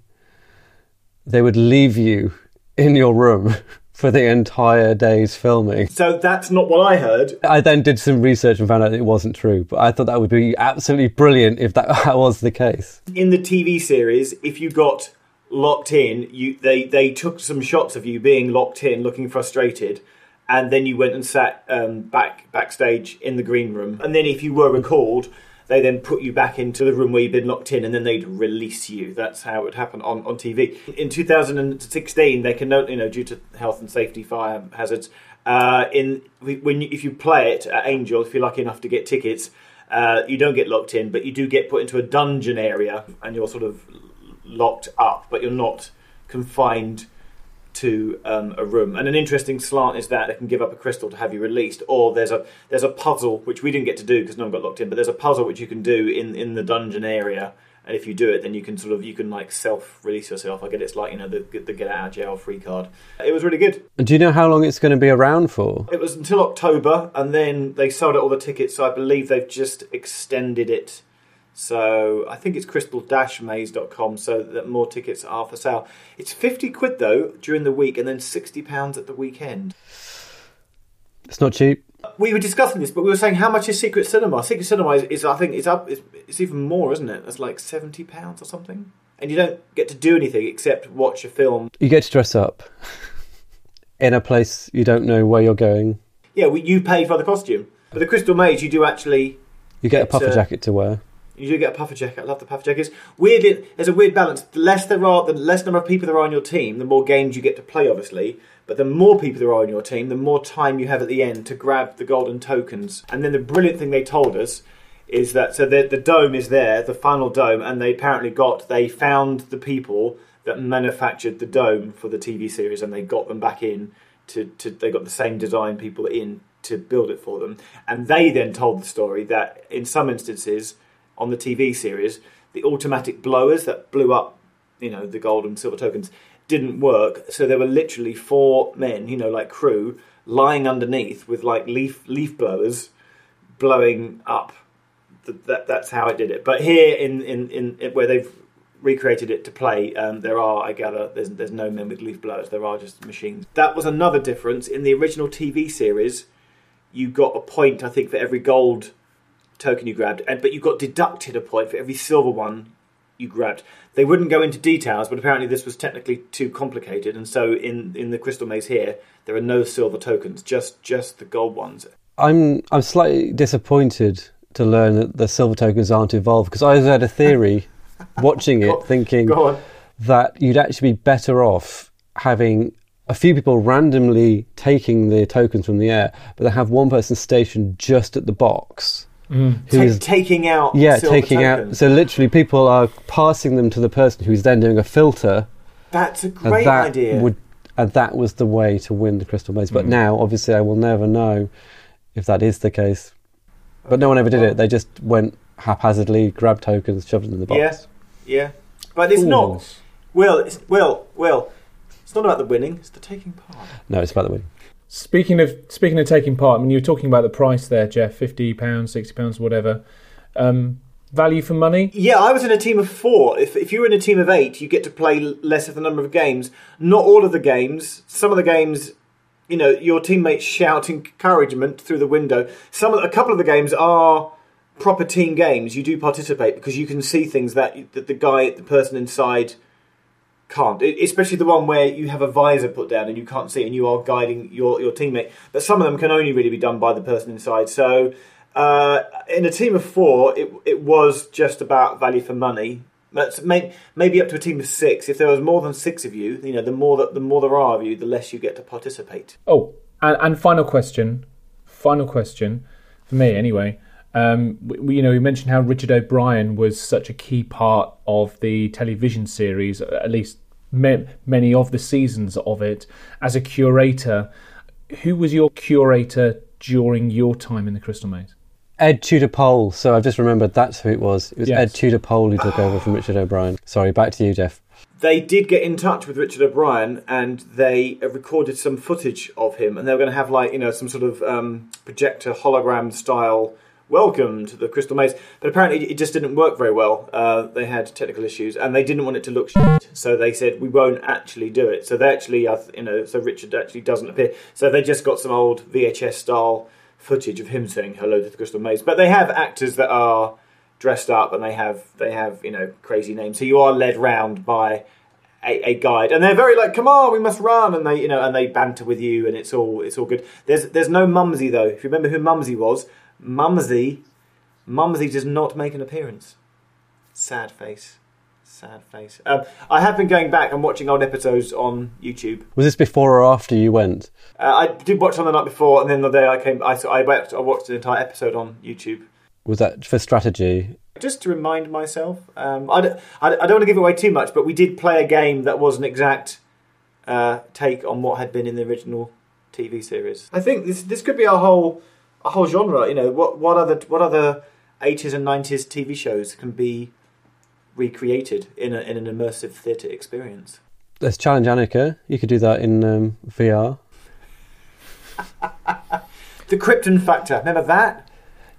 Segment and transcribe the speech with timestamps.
[1.25, 2.33] they would leave you
[2.77, 3.55] in your room
[3.91, 5.89] for the entire day's filming.
[5.89, 7.33] So that's not what I heard.
[7.43, 10.21] I then did some research and found out it wasn't true, but I thought that
[10.21, 13.01] would be absolutely brilliant if that was the case.
[13.13, 15.13] in the TV series, if you got
[15.49, 19.99] locked in, you they they took some shots of you being locked in, looking frustrated,
[20.47, 23.99] and then you went and sat um, back backstage in the green room.
[24.01, 25.27] And then if you were recalled,
[25.69, 28.03] they then put you back into the room where you'd been locked in, and then
[28.03, 29.13] they'd release you.
[29.13, 30.75] That's how it would happen on, on TV.
[30.97, 35.11] In 2016, they can you know, due to health and safety fire hazards,
[35.45, 38.87] uh, in when you, if you play it at Angel, if you're lucky enough to
[38.87, 39.51] get tickets,
[39.91, 43.05] uh, you don't get locked in, but you do get put into a dungeon area,
[43.21, 43.85] and you're sort of
[44.43, 45.91] locked up, but you're not
[46.27, 47.05] confined
[47.79, 48.95] to um, a room.
[48.95, 51.39] And an interesting slant is that they can give up a crystal to have you
[51.39, 54.45] released, or there's a there's a puzzle which we didn't get to do because no
[54.45, 54.89] one got locked in.
[54.89, 57.53] But there's a puzzle which you can do in in the dungeon area,
[57.85, 60.29] and if you do it, then you can sort of you can like self release
[60.29, 60.63] yourself.
[60.63, 62.87] I get it's like you know the the get out of jail free card.
[63.23, 63.83] It was really good.
[63.97, 65.87] And do you know how long it's going to be around for?
[65.91, 68.75] It was until October, and then they sold out all the tickets.
[68.75, 71.01] So I believe they've just extended it.
[71.59, 75.89] So I think it's crystal-maze.com so that more tickets are for sale.
[76.17, 79.75] It's 50 quid though during the week and then 60 pounds at the weekend.
[81.25, 81.83] It's not cheap.
[82.17, 84.41] We were discussing this, but we were saying how much is Secret Cinema?
[84.41, 85.89] Secret Cinema is, is I think, it's up.
[85.89, 87.25] It's, it's even more, isn't it?
[87.27, 91.25] It's like seventy pounds or something, and you don't get to do anything except watch
[91.25, 91.69] a film.
[91.81, 92.63] You get to dress up
[93.99, 95.99] in a place you don't know where you're going.
[96.35, 99.37] Yeah, we, you pay for the costume, but the Crystal Maze, you do actually.
[99.81, 101.01] You get a puffer uh, jacket to wear.
[101.39, 102.21] You do get a puffer jacket.
[102.21, 102.89] I love the puffer jackets.
[103.17, 104.41] Weirdly, there's a weird balance.
[104.41, 106.85] The less there are, the less number of people there are on your team, the
[106.85, 108.39] more games you get to play, obviously.
[108.65, 111.07] But the more people there are on your team, the more time you have at
[111.07, 113.03] the end to grab the golden tokens.
[113.09, 114.61] And then the brilliant thing they told us
[115.07, 118.69] is that so the, the dome is there, the final dome, and they apparently got
[118.69, 123.27] they found the people that manufactured the dome for the TV series, and they got
[123.27, 123.91] them back in
[124.27, 128.07] to, to they got the same design people in to build it for them, and
[128.07, 130.75] they then told the story that in some instances
[131.19, 132.19] on the TV series,
[132.53, 134.37] the automatic blowers that blew up,
[134.79, 136.09] you know, the gold and silver tokens
[136.47, 137.25] didn't work.
[137.29, 142.07] So there were literally four men, you know, like crew, lying underneath with like leaf
[142.07, 142.89] leaf blowers
[143.57, 144.53] blowing up.
[145.25, 146.43] That, that's how it did it.
[146.43, 148.31] But here in, in, in where they've
[148.81, 152.19] recreated it to play, um, there are, I gather, there's, there's no men with leaf
[152.19, 152.49] blowers.
[152.49, 153.45] There are just machines.
[153.53, 154.67] That was another difference.
[154.67, 156.25] In the original TV series,
[156.91, 158.91] you got a point, I think, for every gold
[159.59, 162.71] token you grabbed, and but you got deducted a point for every silver one
[163.17, 163.61] you grabbed.
[163.93, 167.95] They wouldn't go into details, but apparently this was technically too complicated, and so in,
[167.95, 168.95] in the crystal maze here,
[169.25, 171.85] there are no silver tokens, just just the gold ones.
[172.17, 177.03] I'm I'm slightly disappointed to learn that the silver tokens aren't involved because I had
[177.03, 177.67] a theory
[178.17, 179.29] watching it, thinking
[179.99, 182.73] that you'd actually be better off having
[183.07, 187.15] a few people randomly taking the tokens from the air, but they have one person
[187.15, 189.69] stationed just at the box Mm.
[189.69, 191.75] who Ta- is taking out yeah taking out.
[191.75, 195.47] So literally, people are passing them to the person who's then doing a filter,
[195.91, 197.19] That's a great that idea.
[197.19, 197.35] would
[197.77, 199.71] and that was the way to win the crystal maze.
[199.71, 199.89] But mm.
[199.89, 201.47] now, obviously, I will never know
[202.15, 203.13] if that is the case.
[203.87, 204.57] But no one ever did it.
[204.57, 207.87] They just went haphazardly, grabbed tokens, shoved them in the box.
[208.25, 208.51] Yeah, yeah,
[208.95, 209.45] but it's not.
[209.45, 209.79] Fools.
[210.13, 211.51] Will, it's, Will, Will.
[212.01, 213.67] It's not about the winning; it's the taking part.
[213.87, 214.43] No, it's about the win.
[214.91, 217.87] Speaking of speaking of taking part, I mean, you were talking about the price there,
[217.87, 218.13] Geoff.
[218.13, 219.83] Fifty pounds, sixty pounds, whatever.
[220.35, 220.81] Um,
[221.13, 221.91] value for money.
[221.93, 223.37] Yeah, I was in a team of four.
[223.37, 225.75] If, if you were in a team of eight, you get to play less of
[225.75, 226.49] the number of games.
[226.79, 228.01] Not all of the games.
[228.07, 228.93] Some of the games,
[229.47, 232.49] you know, your teammates shout encouragement through the window.
[232.71, 234.31] Some a couple of the games are
[234.79, 235.75] proper team games.
[235.75, 239.53] You do participate because you can see things that, that the guy, the person inside
[240.49, 240.81] can't.
[240.81, 243.63] It, especially the one where you have a visor put down and you can't see,
[243.63, 245.31] and you are guiding your, your teammate.
[245.51, 247.69] But some of them can only really be done by the person inside.
[247.69, 248.13] So,
[248.55, 252.81] uh, in a team of four, it it was just about value for money.
[253.95, 255.09] Maybe up to a team of six.
[255.09, 257.41] If there was more than six of you, you know, the more that the more
[257.41, 259.37] there are of you, the less you get to participate.
[259.47, 261.25] Oh, and, and final question.
[261.65, 262.65] Final question
[263.05, 263.79] for me, anyway.
[264.13, 267.93] Um, we, we- you know, we mentioned how Richard O'Brien was such a key part
[268.07, 270.37] of the television series, at least
[270.71, 272.85] ma- many of the seasons of it.
[273.21, 274.31] As a curator,
[275.03, 278.35] who was your curator during your time in the Crystal Maze?
[278.79, 279.71] Ed Tudor Pole.
[279.71, 281.31] So I've just remembered that's who it was.
[281.33, 281.59] It was Yes.
[281.59, 283.57] Ed Tudor Pole who took over from Richard O'Brien.
[283.65, 284.61] Sorry, back to you, Geoff.
[285.01, 289.57] they did get in touch with Richard O'Brien and they uh, recorded some footage of
[289.57, 292.33] him, and they were going to have like you know some sort of um, projector
[292.33, 293.53] hologram style
[293.89, 295.15] welcome to the Crystal Maze.
[295.39, 297.09] But apparently, it just didn't work very well.
[297.11, 300.31] Uh, they had technical issues, and they didn't want it to look shit, so they
[300.31, 301.85] said we won't actually do it.
[301.85, 304.33] So they actually, uh, you know, so Richard actually doesn't appear.
[304.53, 308.37] So they just got some old VHS style footage of him saying hello to the
[308.37, 308.81] Crystal Maze.
[308.81, 310.35] But they have actors that are
[310.77, 313.39] dressed up and they have they have you know crazy names.
[313.39, 314.85] So you are led round by
[315.43, 318.07] a, a guide, and they're very like, "Come on, we must run," and they you
[318.07, 320.25] know and they banter with you, and it's all it's all good.
[320.45, 321.67] There's there's no Mumsy though.
[321.67, 322.87] If you remember who Mumsy was,
[323.19, 324.03] Mumsy,
[324.65, 326.35] Mumsy does not make an appearance.
[327.13, 327.97] Sad face.
[328.43, 329.21] Sad face.
[329.25, 332.43] Um, I have been going back and watching old episodes on YouTube.
[332.55, 334.09] Was this before or after you went?
[334.39, 336.73] Uh, I did watch on the night before, and then the day I came, I,
[336.89, 339.03] I, went, I watched an entire episode on YouTube
[339.45, 340.75] Was that for strategy?
[340.99, 342.19] Just to remind myself.
[342.35, 344.77] Um, I, don't, I, I don't want to give away too much, but we did
[344.77, 346.39] play a game that was an exact
[347.07, 349.11] uh, take on what had been in the original
[349.53, 350.29] TV series.
[350.31, 351.81] I think this this could be a whole
[352.23, 352.87] a whole genre.
[352.87, 354.43] You know, what what other what other
[354.81, 356.91] eighties and nineties TV shows can be
[357.75, 360.59] recreated in a, in an immersive theatre experience?
[361.01, 361.97] Let's challenge Annika.
[362.07, 363.79] You could do that in um, VR.
[366.49, 367.37] The Krypton Factor.
[367.37, 368.08] Remember that?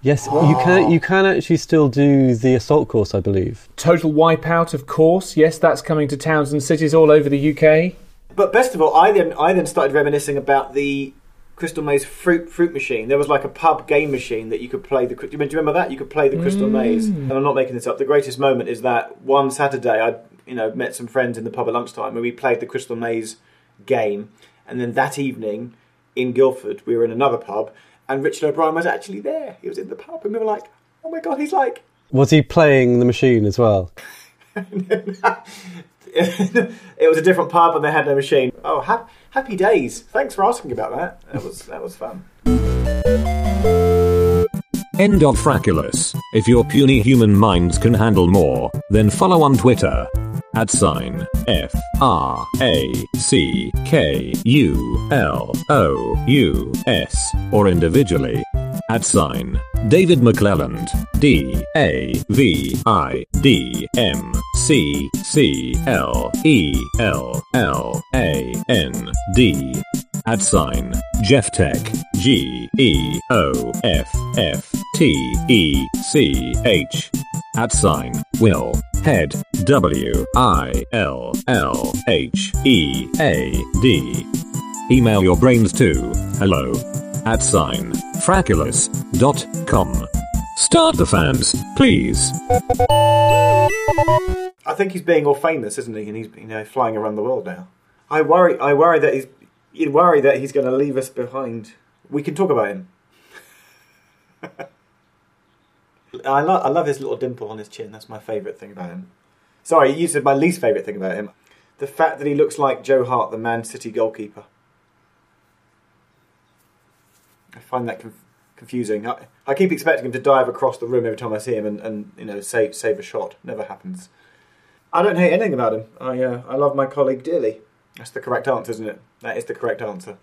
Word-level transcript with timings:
Yes, 0.01 0.25
you 0.25 0.57
can. 0.63 0.89
You 0.89 0.99
can 0.99 1.25
actually 1.25 1.57
still 1.57 1.87
do 1.87 2.33
the 2.35 2.55
assault 2.55 2.87
course, 2.87 3.13
I 3.13 3.19
believe. 3.19 3.69
Total 3.75 4.11
Wipeout, 4.11 4.73
of 4.73 4.87
course. 4.87 5.37
Yes, 5.37 5.59
that's 5.59 5.81
coming 5.81 6.07
to 6.07 6.17
towns 6.17 6.51
and 6.51 6.61
cities 6.61 6.93
all 6.93 7.11
over 7.11 7.29
the 7.29 7.51
UK. 7.51 7.93
But 8.35 8.51
best 8.51 8.73
of 8.73 8.81
all, 8.81 8.95
I 8.95 9.11
then 9.11 9.33
I 9.33 9.53
then 9.53 9.65
started 9.65 9.93
reminiscing 9.93 10.37
about 10.37 10.73
the 10.73 11.13
Crystal 11.55 11.83
Maze 11.83 12.03
fruit 12.03 12.49
fruit 12.49 12.73
machine. 12.73 13.07
There 13.07 13.17
was 13.19 13.27
like 13.27 13.43
a 13.43 13.49
pub 13.49 13.87
game 13.87 14.09
machine 14.09 14.49
that 14.49 14.61
you 14.61 14.69
could 14.69 14.83
play 14.83 15.05
the. 15.05 15.15
Do 15.15 15.27
you 15.31 15.37
remember 15.37 15.73
that? 15.73 15.91
You 15.91 15.97
could 15.97 16.09
play 16.09 16.29
the 16.29 16.37
Crystal 16.37 16.67
mm. 16.67 16.71
Maze. 16.71 17.07
And 17.07 17.31
I'm 17.31 17.43
not 17.43 17.53
making 17.53 17.75
this 17.75 17.85
up. 17.85 17.99
The 17.99 18.05
greatest 18.05 18.39
moment 18.39 18.69
is 18.69 18.81
that 18.81 19.21
one 19.21 19.51
Saturday 19.51 20.01
I 20.01 20.15
you 20.47 20.55
know 20.55 20.73
met 20.73 20.95
some 20.95 21.05
friends 21.05 21.37
in 21.37 21.43
the 21.43 21.51
pub 21.51 21.67
at 21.67 21.73
lunchtime 21.75 22.13
and 22.13 22.21
we 22.21 22.31
played 22.31 22.59
the 22.59 22.65
Crystal 22.65 22.95
Maze 22.95 23.37
game. 23.85 24.29
And 24.67 24.81
then 24.81 24.93
that 24.93 25.19
evening 25.19 25.75
in 26.15 26.31
Guildford, 26.31 26.81
we 26.85 26.95
were 26.95 27.05
in 27.05 27.11
another 27.11 27.37
pub, 27.37 27.71
and 28.11 28.23
Richard 28.23 28.47
O'Brien 28.49 28.75
was 28.75 28.85
actually 28.85 29.21
there. 29.21 29.57
He 29.61 29.69
was 29.69 29.77
in 29.77 29.89
the 29.89 29.95
pub, 29.95 30.21
and 30.23 30.33
we 30.33 30.39
were 30.39 30.45
like, 30.45 30.65
"Oh 31.03 31.09
my 31.09 31.19
god, 31.19 31.39
he's 31.39 31.53
like." 31.53 31.83
Was 32.11 32.29
he 32.29 32.41
playing 32.41 32.99
the 32.99 33.05
machine 33.05 33.45
as 33.45 33.57
well? 33.57 33.89
it 36.13 36.67
was 36.99 37.17
a 37.17 37.21
different 37.21 37.49
pub 37.49 37.73
and 37.73 37.85
they 37.85 37.91
had 37.91 38.05
no 38.05 38.15
machine. 38.15 38.51
Oh, 38.65 38.81
ha- 38.81 39.07
happy 39.29 39.55
days! 39.55 40.01
Thanks 40.01 40.35
for 40.35 40.43
asking 40.43 40.73
about 40.73 40.93
that. 40.97 41.21
That 41.31 41.41
was 41.41 41.61
that 41.67 41.81
was 41.81 41.95
fun. 41.95 42.25
End 44.99 45.23
of 45.23 45.37
Frackulous. 45.37 46.13
If 46.33 46.49
your 46.49 46.65
puny 46.65 47.01
human 47.01 47.33
minds 47.33 47.77
can 47.77 47.93
handle 47.93 48.27
more, 48.27 48.69
then 48.89 49.09
follow 49.09 49.41
on 49.41 49.57
Twitter. 49.57 50.05
At 50.53 50.69
sign 50.69 51.25
F 51.47 51.73
R 52.01 52.45
A 52.59 52.93
C 53.15 53.71
K 53.85 54.33
U 54.43 55.07
L 55.11 55.53
O 55.69 56.23
U 56.27 56.73
S 56.87 57.33
or 57.51 57.67
individually. 57.69 58.43
At 58.89 59.05
sign 59.05 59.57
David 59.87 60.19
McClelland 60.19 60.89
D 61.19 61.63
A 61.77 62.21
V 62.29 62.81
I 62.85 63.25
D 63.41 63.87
M 63.95 64.33
C 64.55 65.09
C 65.23 65.73
L 65.87 66.29
E 66.43 66.75
L 66.99 67.41
L 67.53 68.03
A 68.13 68.53
N 68.67 69.11
D. 69.33 69.81
At 70.25 70.41
sign 70.41 70.93
Geoff 71.23 71.49
Tech 71.51 71.79
G 72.15 72.69
E 72.77 73.19
O 73.29 73.71
F 73.83 74.13
F 74.37 74.75
T 74.95 75.33
E 75.47 75.87
C 76.03 76.53
H 76.65 77.09
at 77.55 77.71
sign 77.71 78.13
Will 78.39 78.73
Head 79.03 79.33
W 79.65 80.25
I 80.35 80.83
L 80.91 81.33
L 81.47 81.93
H 82.07 82.53
E 82.65 83.07
A 83.19 83.51
D. 83.81 84.25
Email 84.89 85.23
your 85.23 85.37
brains 85.37 85.73
to 85.73 85.93
hello 86.37 86.73
at 87.25 87.41
sign 87.41 87.93
frackulous.com. 88.21 90.07
Start 90.57 90.97
the 90.97 91.05
fans, 91.05 91.55
please. 91.75 92.31
I 94.65 94.73
think 94.75 94.91
he's 94.91 95.01
being 95.01 95.25
all 95.25 95.33
famous, 95.33 95.77
isn't 95.77 95.95
he? 95.95 96.07
And 96.07 96.15
he's 96.15 96.29
you 96.37 96.47
know 96.47 96.63
flying 96.63 96.95
around 96.95 97.15
the 97.15 97.23
world 97.23 97.45
now. 97.45 97.67
I 98.09 98.21
worry. 98.21 98.59
I 98.59 98.73
worry 98.73 98.99
that 98.99 99.13
he's. 99.13 99.27
You 99.73 99.89
worry 99.89 100.19
that 100.21 100.37
he's 100.39 100.51
going 100.51 100.65
to 100.65 100.71
leave 100.71 100.97
us 100.97 101.09
behind. 101.09 101.73
We 102.09 102.21
can 102.21 102.35
talk 102.35 102.51
about 102.51 102.67
him. 102.67 102.89
I 106.25 106.41
love. 106.41 106.65
I 106.65 106.69
love 106.69 106.87
his 106.87 106.99
little 106.99 107.17
dimple 107.17 107.49
on 107.49 107.57
his 107.57 107.69
chin. 107.69 107.91
That's 107.91 108.09
my 108.09 108.19
favourite 108.19 108.57
thing 108.57 108.71
about 108.71 108.89
him. 108.89 109.11
Sorry, 109.63 109.91
you 109.91 110.07
said 110.07 110.23
my 110.23 110.33
least 110.33 110.59
favourite 110.59 110.85
thing 110.85 110.97
about 110.97 111.15
him. 111.15 111.29
The 111.77 111.87
fact 111.87 112.17
that 112.19 112.27
he 112.27 112.35
looks 112.35 112.59
like 112.59 112.83
Joe 112.83 113.05
Hart, 113.05 113.31
the 113.31 113.37
Man 113.37 113.63
City 113.63 113.91
goalkeeper. 113.91 114.43
I 117.55 117.59
find 117.59 117.87
that 117.87 117.99
conf- 117.99 118.23
confusing. 118.55 119.07
I, 119.07 119.27
I 119.47 119.53
keep 119.53 119.71
expecting 119.71 120.05
him 120.05 120.11
to 120.11 120.19
dive 120.19 120.47
across 120.47 120.77
the 120.77 120.85
room 120.85 121.05
every 121.05 121.17
time 121.17 121.33
I 121.33 121.37
see 121.37 121.55
him 121.55 121.65
and, 121.65 121.79
and 121.79 122.11
you 122.17 122.25
know 122.25 122.41
save 122.41 122.75
save 122.75 122.99
a 122.99 123.01
shot. 123.01 123.35
Never 123.43 123.63
happens. 123.63 124.09
I 124.93 125.01
don't 125.01 125.17
hate 125.17 125.33
anything 125.33 125.53
about 125.53 125.73
him. 125.73 125.85
I 125.99 126.21
uh, 126.21 126.43
I 126.47 126.55
love 126.55 126.75
my 126.75 126.85
colleague 126.85 127.23
dearly. 127.23 127.61
That's 127.97 128.11
the 128.11 128.19
correct 128.19 128.47
answer, 128.47 128.71
isn't 128.71 128.87
it? 128.87 129.01
That 129.21 129.37
is 129.37 129.45
the 129.45 129.55
correct 129.55 129.81
answer. 129.81 130.17